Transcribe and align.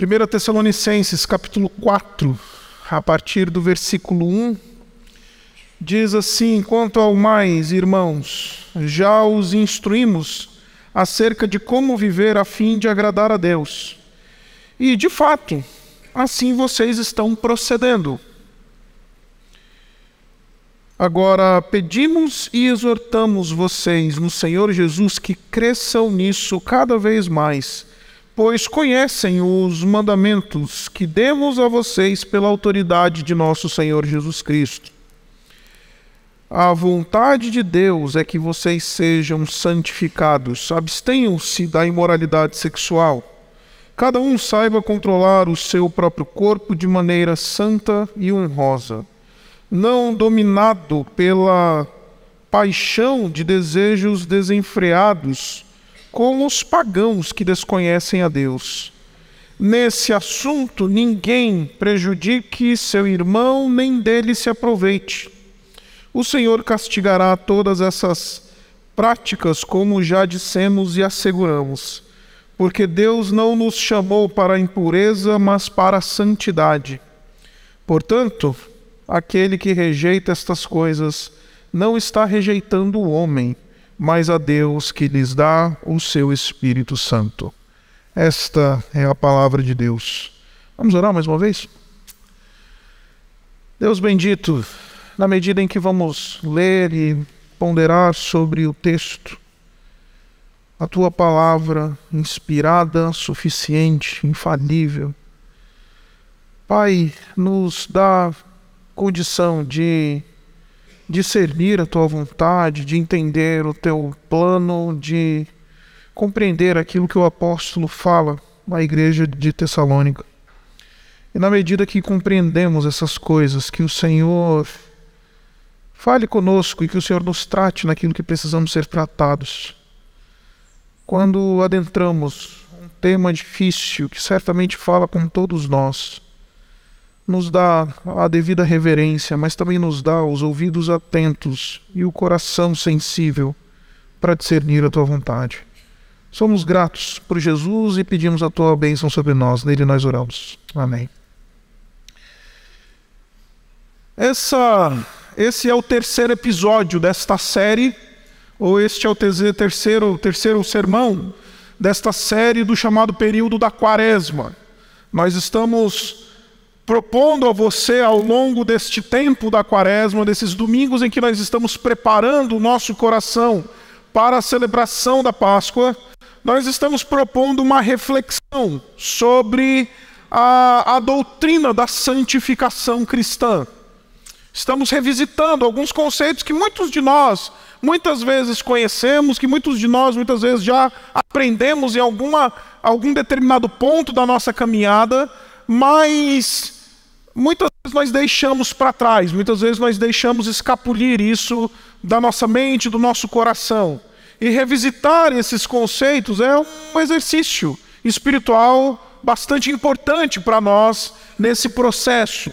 1 0.00 0.28
Tessalonicenses, 0.28 1.26
capítulo 1.26 1.68
4, 1.68 2.38
a 2.88 3.02
partir 3.02 3.50
do 3.50 3.60
versículo 3.60 4.28
1, 4.28 4.56
diz 5.80 6.14
assim: 6.14 6.62
Quanto 6.62 7.00
ao 7.00 7.16
mais, 7.16 7.72
irmãos, 7.72 8.68
já 8.76 9.24
os 9.24 9.52
instruímos 9.52 10.60
acerca 10.94 11.48
de 11.48 11.58
como 11.58 11.96
viver 11.96 12.36
a 12.36 12.44
fim 12.44 12.78
de 12.78 12.86
agradar 12.86 13.32
a 13.32 13.36
Deus. 13.36 13.98
E, 14.78 14.94
de 14.94 15.10
fato, 15.10 15.64
assim 16.14 16.54
vocês 16.54 16.98
estão 16.98 17.34
procedendo. 17.34 18.20
Agora, 20.96 21.60
pedimos 21.60 22.48
e 22.52 22.68
exortamos 22.68 23.50
vocês 23.50 24.16
no 24.16 24.30
Senhor 24.30 24.72
Jesus 24.72 25.18
que 25.18 25.34
cresçam 25.34 26.08
nisso 26.08 26.60
cada 26.60 26.96
vez 26.96 27.26
mais 27.26 27.87
pois 28.38 28.68
conhecem 28.68 29.42
os 29.42 29.82
mandamentos 29.82 30.88
que 30.88 31.08
demos 31.08 31.58
a 31.58 31.66
vocês 31.66 32.22
pela 32.22 32.46
autoridade 32.46 33.24
de 33.24 33.34
nosso 33.34 33.68
Senhor 33.68 34.06
Jesus 34.06 34.42
Cristo. 34.42 34.92
A 36.48 36.72
vontade 36.72 37.50
de 37.50 37.64
Deus 37.64 38.14
é 38.14 38.22
que 38.22 38.38
vocês 38.38 38.84
sejam 38.84 39.44
santificados, 39.44 40.70
abstenham-se 40.70 41.66
da 41.66 41.84
imoralidade 41.84 42.56
sexual. 42.56 43.24
Cada 43.96 44.20
um 44.20 44.38
saiba 44.38 44.80
controlar 44.80 45.48
o 45.48 45.56
seu 45.56 45.90
próprio 45.90 46.24
corpo 46.24 46.76
de 46.76 46.86
maneira 46.86 47.34
santa 47.34 48.08
e 48.14 48.32
honrosa, 48.32 49.04
não 49.68 50.14
dominado 50.14 51.04
pela 51.16 51.88
paixão 52.48 53.28
de 53.28 53.42
desejos 53.42 54.24
desenfreados 54.24 55.66
como 56.18 56.44
os 56.44 56.64
pagãos 56.64 57.30
que 57.30 57.44
desconhecem 57.44 58.22
a 58.22 58.28
Deus. 58.28 58.92
Nesse 59.56 60.12
assunto, 60.12 60.88
ninguém 60.88 61.64
prejudique 61.64 62.76
seu 62.76 63.06
irmão, 63.06 63.70
nem 63.70 64.00
dele 64.00 64.34
se 64.34 64.50
aproveite. 64.50 65.30
O 66.12 66.24
Senhor 66.24 66.64
castigará 66.64 67.36
todas 67.36 67.80
essas 67.80 68.50
práticas, 68.96 69.62
como 69.62 70.02
já 70.02 70.26
dissemos 70.26 70.96
e 70.96 71.04
asseguramos, 71.04 72.02
porque 72.56 72.84
Deus 72.84 73.30
não 73.30 73.54
nos 73.54 73.76
chamou 73.76 74.28
para 74.28 74.54
a 74.54 74.58
impureza, 74.58 75.38
mas 75.38 75.68
para 75.68 75.98
a 75.98 76.00
santidade. 76.00 77.00
Portanto, 77.86 78.56
aquele 79.06 79.56
que 79.56 79.72
rejeita 79.72 80.32
estas 80.32 80.66
coisas 80.66 81.30
não 81.72 81.96
está 81.96 82.24
rejeitando 82.24 82.98
o 82.98 83.08
homem, 83.08 83.54
mas 83.98 84.30
a 84.30 84.38
Deus 84.38 84.92
que 84.92 85.08
lhes 85.08 85.34
dá 85.34 85.76
o 85.84 85.98
seu 85.98 86.32
Espírito 86.32 86.96
Santo. 86.96 87.52
Esta 88.14 88.82
é 88.94 89.04
a 89.04 89.14
palavra 89.14 89.62
de 89.62 89.74
Deus. 89.74 90.32
Vamos 90.76 90.94
orar 90.94 91.12
mais 91.12 91.26
uma 91.26 91.38
vez? 91.38 91.68
Deus 93.80 94.00
bendito, 94.00 94.64
na 95.16 95.26
medida 95.26 95.60
em 95.60 95.68
que 95.68 95.78
vamos 95.78 96.38
ler 96.42 96.92
e 96.92 97.26
ponderar 97.58 98.14
sobre 98.14 98.66
o 98.66 98.72
texto, 98.72 99.38
a 100.78 100.86
tua 100.86 101.10
palavra 101.10 101.98
inspirada, 102.12 103.12
suficiente, 103.12 104.24
infalível, 104.24 105.12
Pai, 106.68 107.14
nos 107.34 107.86
dá 107.88 108.30
condição 108.94 109.64
de 109.64 110.22
discernir 111.08 111.80
a 111.80 111.86
tua 111.86 112.06
vontade, 112.06 112.84
de 112.84 112.96
entender 112.96 113.64
o 113.64 113.72
teu 113.72 114.14
plano, 114.28 114.96
de 115.00 115.46
compreender 116.14 116.76
aquilo 116.76 117.08
que 117.08 117.16
o 117.16 117.24
apóstolo 117.24 117.88
fala 117.88 118.38
à 118.70 118.82
igreja 118.82 119.26
de 119.26 119.52
Tessalônica. 119.52 120.24
E 121.34 121.38
na 121.38 121.50
medida 121.50 121.86
que 121.86 122.02
compreendemos 122.02 122.84
essas 122.84 123.16
coisas, 123.16 123.70
que 123.70 123.82
o 123.82 123.88
Senhor 123.88 124.66
fale 125.94 126.26
conosco 126.26 126.84
e 126.84 126.88
que 126.88 126.98
o 126.98 127.02
Senhor 127.02 127.22
nos 127.22 127.46
trate 127.46 127.86
naquilo 127.86 128.14
que 128.14 128.22
precisamos 128.22 128.72
ser 128.72 128.86
tratados. 128.86 129.74
Quando 131.06 131.62
adentramos 131.62 132.66
um 132.82 132.88
tema 133.00 133.32
difícil 133.32 134.08
que 134.08 134.22
certamente 134.22 134.76
fala 134.76 135.08
com 135.08 135.28
todos 135.28 135.68
nós, 135.68 136.20
nos 137.28 137.50
dá 137.50 137.86
a 138.16 138.26
devida 138.26 138.64
reverência, 138.64 139.36
mas 139.36 139.54
também 139.54 139.78
nos 139.78 140.00
dá 140.00 140.24
os 140.24 140.40
ouvidos 140.40 140.88
atentos 140.88 141.82
e 141.94 142.02
o 142.02 142.10
coração 142.10 142.74
sensível 142.74 143.54
para 144.18 144.34
discernir 144.34 144.82
a 144.82 144.88
tua 144.88 145.04
vontade. 145.04 145.58
Somos 146.32 146.64
gratos 146.64 147.18
por 147.18 147.38
Jesus 147.38 147.98
e 147.98 148.04
pedimos 148.04 148.42
a 148.42 148.48
tua 148.48 148.74
bênção 148.74 149.10
sobre 149.10 149.34
nós. 149.34 149.62
Nele 149.62 149.84
nós 149.84 150.06
oramos. 150.06 150.58
Amém. 150.74 151.06
Essa, 154.16 155.06
esse 155.36 155.68
é 155.68 155.74
o 155.74 155.82
terceiro 155.82 156.32
episódio 156.32 156.98
desta 156.98 157.36
série, 157.36 157.94
ou 158.58 158.80
este 158.80 159.06
é 159.06 159.10
o 159.10 159.14
terceiro, 159.14 160.16
terceiro 160.16 160.64
sermão 160.64 161.34
desta 161.78 162.10
série 162.10 162.64
do 162.64 162.74
chamado 162.74 163.12
período 163.12 163.58
da 163.58 163.70
quaresma. 163.70 164.56
Nós 165.12 165.34
estamos 165.34 166.27
propondo 166.88 167.46
a 167.46 167.52
você 167.52 168.00
ao 168.00 168.18
longo 168.18 168.64
deste 168.64 169.02
tempo 169.02 169.50
da 169.50 169.62
quaresma, 169.62 170.24
desses 170.24 170.54
domingos 170.54 171.02
em 171.02 171.10
que 171.10 171.20
nós 171.20 171.38
estamos 171.38 171.76
preparando 171.76 172.56
o 172.56 172.60
nosso 172.60 172.94
coração 172.94 173.62
para 174.10 174.38
a 174.38 174.42
celebração 174.42 175.22
da 175.22 175.30
Páscoa, 175.30 175.94
nós 176.42 176.66
estamos 176.66 177.02
propondo 177.04 177.60
uma 177.60 177.82
reflexão 177.82 178.80
sobre 178.96 179.86
a, 180.30 180.96
a 180.96 180.98
doutrina 180.98 181.74
da 181.74 181.86
santificação 181.86 183.04
cristã. 183.04 183.66
Estamos 184.50 184.88
revisitando 184.88 185.66
alguns 185.66 185.92
conceitos 185.92 186.42
que 186.42 186.54
muitos 186.54 186.90
de 186.90 187.02
nós 187.02 187.52
muitas 187.82 188.22
vezes 188.22 188.62
conhecemos, 188.62 189.38
que 189.38 189.46
muitos 189.46 189.78
de 189.78 189.86
nós 189.86 190.16
muitas 190.16 190.40
vezes 190.40 190.64
já 190.64 190.90
aprendemos 191.12 191.94
em 191.94 192.00
alguma, 192.00 192.50
algum 192.82 193.12
determinado 193.12 193.68
ponto 193.68 194.10
da 194.10 194.24
nossa 194.24 194.54
caminhada, 194.54 195.30
mas 195.66 196.77
muitas 197.38 197.70
vezes 197.84 197.94
nós 197.94 198.10
deixamos 198.10 198.72
para 198.72 198.92
trás, 198.92 199.32
muitas 199.32 199.60
vezes 199.60 199.78
nós 199.78 199.96
deixamos 199.96 200.46
escapulir 200.46 201.20
isso 201.20 201.70
da 202.02 202.20
nossa 202.20 202.48
mente, 202.48 202.90
do 202.90 202.98
nosso 202.98 203.28
coração. 203.28 204.00
E 204.40 204.48
revisitar 204.50 205.32
esses 205.32 205.66
conceitos 205.66 206.40
é 206.40 206.58
um 206.58 207.00
exercício 207.00 207.78
espiritual 208.04 209.18
bastante 209.22 209.70
importante 209.70 210.40
para 210.40 210.60
nós 210.60 211.14
nesse 211.38 211.68
processo. 211.68 212.52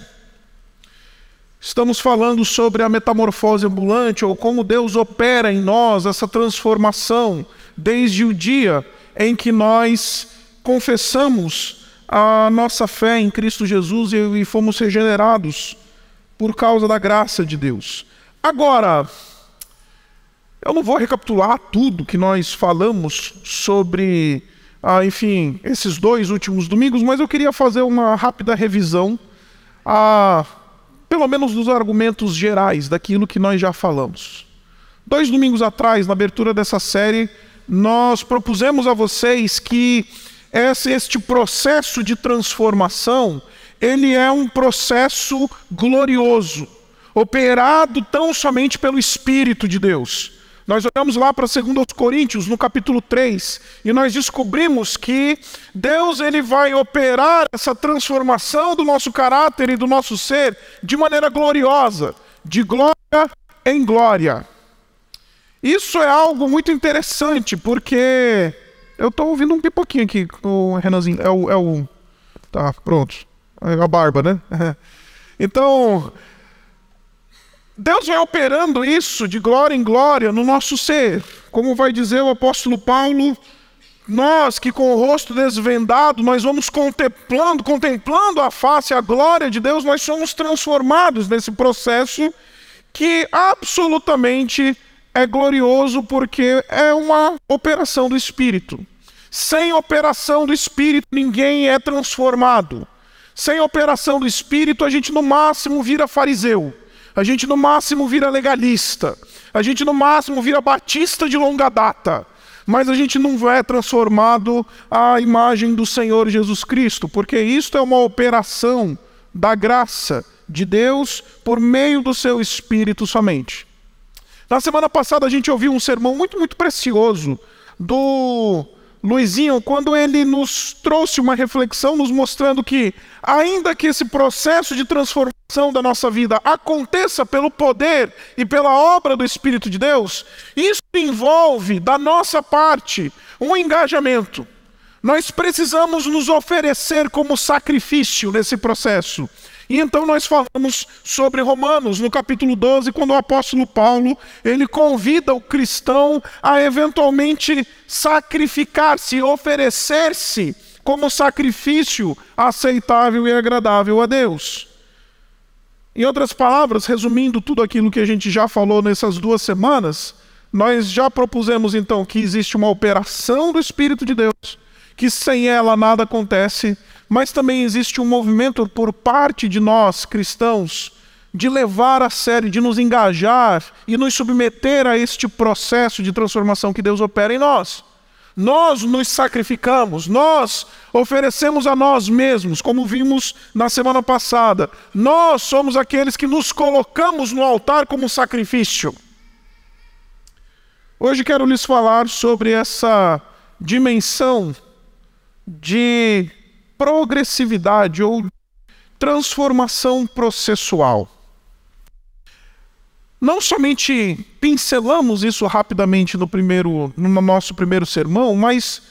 Estamos 1.60 2.00
falando 2.00 2.46
sobre 2.46 2.84
a 2.84 2.90
metamorfose 2.90 3.66
ambulante, 3.66 4.24
ou 4.24 4.36
como 4.36 4.64
Deus 4.64 4.96
opera 4.96 5.52
em 5.52 5.60
nós 5.60 6.06
essa 6.06 6.28
transformação, 6.28 7.44
desde 7.76 8.24
o 8.24 8.34
dia 8.34 8.86
em 9.18 9.36
que 9.36 9.52
nós 9.52 10.28
confessamos 10.62 11.85
a 12.08 12.50
nossa 12.52 12.88
fé 12.88 13.20
em 13.20 13.30
Cristo 13.30 13.66
Jesus 13.66 14.14
e 14.14 14.46
fomos 14.46 14.78
regenerados 14.78 15.76
por 16.38 16.56
causa 16.56 16.88
da 16.88 16.98
graça 16.98 17.46
de 17.46 17.58
Deus. 17.58 18.06
Agora, 18.42 19.10
eu 20.64 20.74
não 20.74 20.84
vou 20.84 20.98
recapitular 20.98 21.60
tudo 21.72 22.06
que 22.06 22.18
nós 22.18 22.54
falamos 22.54 23.36
sobre, 23.44 24.44
ah, 24.82 25.06
enfim, 25.06 25.60
esses 25.64 25.98
dois 25.98 26.30
últimos 26.30 26.68
domingos, 26.68 27.02
mas 27.02 27.20
eu 27.20 27.28
queria 27.28 27.52
fazer 27.52 27.82
uma 27.82 28.16
rápida 28.16 28.56
revisão, 28.56 29.18
ah, 29.86 30.46
pelo 31.08 31.28
menos 31.28 31.54
dos 31.54 31.70
argumentos 31.70 32.36
gerais 32.36 32.90
daquilo 32.90 33.28
que 33.28 33.40
nós 33.40 33.60
já 33.62 33.72
falamos. 33.72 34.46
Dois 35.06 35.30
domingos 35.30 35.62
atrás, 35.62 36.08
na 36.08 36.14
abertura 36.14 36.54
dessa 36.54 36.80
série, 36.80 37.30
nós 37.68 38.24
propusemos 38.24 38.88
a 38.88 38.94
vocês 38.94 39.60
que 39.60 40.06
este 40.90 41.20
processo 41.20 42.02
de 42.02 42.16
transformação, 42.16 43.42
ele 43.82 44.14
é 44.14 44.32
um 44.32 44.48
processo 44.48 45.50
glorioso, 45.70 46.66
operado 47.14 48.02
tão 48.02 48.34
somente 48.34 48.80
pelo 48.80 48.98
Espírito 48.98 49.68
de 49.68 49.78
Deus. 49.78 50.32
Nós 50.66 50.84
olhamos 50.86 51.16
lá 51.16 51.34
para 51.34 51.46
2 51.46 51.88
Coríntios, 51.96 52.48
no 52.48 52.58
capítulo 52.58 53.02
3, 53.02 53.62
e 53.84 53.94
nós 53.94 54.14
descobrimos 54.14 54.98
que 54.98 55.38
Deus 55.74 56.20
ele 56.20 56.42
vai 56.42 56.74
operar 56.74 57.46
essa 57.52 57.76
transformação 57.76 58.76
do 58.76 58.84
nosso 58.84 59.12
caráter 59.12 59.70
e 59.70 59.78
do 59.78 59.86
nosso 59.86 60.18
ser 60.18 60.58
de 60.82 60.98
maneira 60.98 61.30
gloriosa, 61.30 62.16
de 62.44 62.64
glória 62.64 62.96
em 63.66 63.86
glória. 63.86 64.48
Isso 65.62 66.02
é 66.02 66.08
algo 66.08 66.48
muito 66.48 66.72
interessante, 66.72 67.58
porque 67.58 68.54
eu 68.98 69.12
tô 69.12 69.26
ouvindo 69.26 69.54
um 69.54 69.62
pipoquinho 69.62 70.04
aqui 70.04 70.28
o 70.44 70.78
Renanzinho. 70.78 71.22
É 71.22 71.30
o. 71.30 71.50
É 71.52 71.56
o... 71.56 71.88
Tá, 72.52 72.74
pronto. 72.74 73.16
É 73.62 73.74
a 73.74 73.88
barba, 73.88 74.24
né? 74.24 74.40
Então. 75.38 76.14
Deus 77.78 78.08
vai 78.08 78.18
operando 78.18 78.86
isso 78.86 79.28
de 79.28 79.38
glória 79.38 79.76
em 79.76 79.84
glória 79.84 80.32
no 80.32 80.46
nosso 80.46 80.78
ser. 80.78 81.22
Como 81.52 81.76
vai 81.76 81.92
dizer 81.92 82.22
o 82.22 82.30
apóstolo 82.30 82.78
Paulo, 82.78 83.38
nós 84.08 84.60
que 84.60 84.72
com 84.72 84.94
o 84.94 85.06
rosto 85.06 85.34
desvendado, 85.34 86.24
nós 86.24 86.44
vamos 86.44 86.70
contemplando, 86.70 87.66
contemplando 87.66 88.40
a 88.40 88.50
face, 88.50 88.94
a 88.94 89.02
glória 89.02 89.52
de 89.52 89.60
Deus, 89.60 89.84
nós 89.84 90.02
somos 90.02 90.34
transformados 90.34 91.28
nesse 91.28 91.52
processo 91.52 92.34
que 92.94 93.28
absolutamente 93.30 94.78
é 95.16 95.26
glorioso 95.26 96.04
porque 96.04 96.64
é 96.68 96.94
uma 96.94 97.36
operação 97.48 98.10
do 98.10 98.18
Espírito. 98.18 98.86
Sem 99.32 99.74
operação 99.74 100.46
do 100.46 100.54
Espírito, 100.54 101.08
ninguém 101.12 101.70
é 101.70 101.80
transformado. 101.80 102.88
Sem 103.34 103.60
operação 103.60 104.20
do 104.20 104.28
Espírito, 104.28 104.86
a 104.86 104.90
gente 104.90 105.12
no 105.12 105.24
máximo 105.24 105.82
vira 105.82 106.08
fariseu. 106.08 106.74
A 107.16 107.24
gente 107.24 107.48
no 107.48 107.56
máximo 107.56 108.08
vira 108.08 108.30
legalista. 108.30 109.18
A 109.54 109.62
gente 109.62 109.86
no 109.86 109.94
máximo 109.94 110.42
vira 110.42 110.60
batista 110.62 111.28
de 111.28 111.38
longa 111.38 111.70
data 111.70 112.28
mas 112.66 112.90
a 112.90 112.96
gente 112.96 113.20
não 113.20 113.50
é 113.50 113.62
transformado 113.62 114.66
à 114.90 115.20
imagem 115.22 115.76
do 115.76 115.86
Senhor 115.86 116.28
Jesus 116.30 116.64
Cristo, 116.64 117.08
porque 117.08 117.40
isto 117.40 117.78
é 117.78 117.82
uma 117.82 118.00
operação 118.00 118.98
da 119.34 119.54
graça 119.54 120.26
de 120.50 120.66
Deus 120.66 121.22
por 121.44 121.60
meio 121.60 122.02
do 122.02 122.14
seu 122.14 122.42
Espírito 122.42 123.06
somente. 123.06 123.65
Na 124.56 124.62
semana 124.62 124.90
passada 124.90 125.26
a 125.26 125.30
gente 125.30 125.52
ouviu 125.52 125.74
um 125.74 125.82
sermão 125.82 126.16
muito, 126.16 126.40
muito 126.40 126.56
precioso 126.56 127.38
do 127.78 128.66
Luizinho, 129.04 129.62
quando 129.62 129.94
ele 129.94 130.24
nos 130.24 130.72
trouxe 130.72 131.20
uma 131.20 131.36
reflexão, 131.36 131.98
nos 131.98 132.10
mostrando 132.10 132.64
que, 132.64 132.94
ainda 133.22 133.76
que 133.76 133.88
esse 133.88 134.06
processo 134.06 134.74
de 134.74 134.86
transformação 134.86 135.74
da 135.74 135.82
nossa 135.82 136.10
vida 136.10 136.40
aconteça 136.42 137.26
pelo 137.26 137.52
poder 137.52 138.14
e 138.38 138.46
pela 138.46 138.74
obra 138.74 139.18
do 139.18 139.26
Espírito 139.26 139.70
de 139.70 139.78
Deus, 139.78 140.26
isso 140.56 140.80
envolve, 140.96 141.82
da 141.82 141.98
nossa 141.98 142.42
parte, 142.42 143.12
um 143.42 143.58
engajamento. 143.58 144.48
Nós 145.04 145.32
precisamos 145.32 146.06
nos 146.06 146.30
oferecer 146.30 147.10
como 147.10 147.36
sacrifício 147.36 148.32
nesse 148.32 148.56
processo. 148.56 149.30
E 149.70 149.80
então 149.80 150.06
nós 150.06 150.26
falamos 150.26 150.88
sobre 151.04 151.42
Romanos, 151.42 152.00
no 152.00 152.12
capítulo 152.12 152.56
12, 152.56 152.92
quando 152.92 153.12
o 153.12 153.16
apóstolo 153.16 153.66
Paulo, 153.66 154.18
ele 154.44 154.68
convida 154.68 155.34
o 155.34 155.42
cristão 155.42 156.22
a 156.42 156.62
eventualmente 156.62 157.68
sacrificar-se, 157.88 159.22
oferecer-se 159.22 160.56
como 160.84 161.10
sacrifício 161.10 162.16
aceitável 162.38 163.28
e 163.28 163.34
agradável 163.34 164.02
a 164.02 164.06
Deus. 164.06 164.68
Em 165.96 166.06
outras 166.06 166.32
palavras, 166.32 166.86
resumindo 166.86 167.42
tudo 167.42 167.64
aquilo 167.64 167.90
que 167.90 168.00
a 168.00 168.06
gente 168.06 168.30
já 168.30 168.48
falou 168.48 168.82
nessas 168.82 169.18
duas 169.18 169.42
semanas, 169.42 170.14
nós 170.54 170.90
já 170.92 171.10
propusemos 171.10 171.74
então 171.74 172.06
que 172.06 172.20
existe 172.20 172.56
uma 172.56 172.70
operação 172.70 173.52
do 173.52 173.60
Espírito 173.60 174.06
de 174.06 174.14
Deus, 174.14 174.60
que 174.96 175.10
sem 175.10 175.48
ela 175.48 175.76
nada 175.76 176.04
acontece, 176.04 176.78
mas 177.08 177.32
também 177.32 177.64
existe 177.64 178.02
um 178.02 178.06
movimento 178.06 178.68
por 178.68 178.92
parte 178.92 179.48
de 179.48 179.60
nós 179.60 180.06
cristãos 180.06 180.92
de 181.36 181.50
levar 181.50 182.02
a 182.02 182.10
sério, 182.10 182.50
de 182.50 182.62
nos 182.62 182.80
engajar 182.80 183.62
e 183.86 183.98
nos 183.98 184.14
submeter 184.14 184.88
a 184.88 184.98
este 184.98 185.28
processo 185.28 186.02
de 186.02 186.14
transformação 186.14 186.72
que 186.72 186.82
Deus 186.82 187.02
opera 187.02 187.34
em 187.34 187.38
nós. 187.38 187.84
Nós 188.36 188.84
nos 188.84 189.10
sacrificamos, 189.10 190.08
nós 190.08 190.66
oferecemos 190.94 191.68
a 191.68 191.76
nós 191.76 192.08
mesmos, 192.08 192.62
como 192.62 192.86
vimos 192.86 193.36
na 193.54 193.70
semana 193.70 194.02
passada. 194.02 194.70
Nós 194.94 195.42
somos 195.44 195.76
aqueles 195.76 196.16
que 196.18 196.28
nos 196.28 196.52
colocamos 196.52 197.32
no 197.32 197.44
altar 197.44 197.86
como 197.86 198.10
sacrifício. 198.10 198.96
Hoje 200.98 201.24
quero 201.24 201.46
lhes 201.46 201.66
falar 201.66 202.08
sobre 202.08 202.52
essa 202.52 203.22
dimensão 203.60 204.56
de 205.46 206.30
progressividade 206.78 208.04
ou 208.04 208.26
transformação 208.98 210.08
processual. 210.08 211.10
Não 213.20 213.42
somente 213.42 214.26
pincelamos 214.40 215.24
isso 215.24 215.46
rapidamente 215.48 216.18
no 216.18 216.28
primeiro 216.28 216.94
no 216.96 217.22
nosso 217.22 217.54
primeiro 217.54 217.86
sermão, 217.86 218.36
mas 218.36 218.82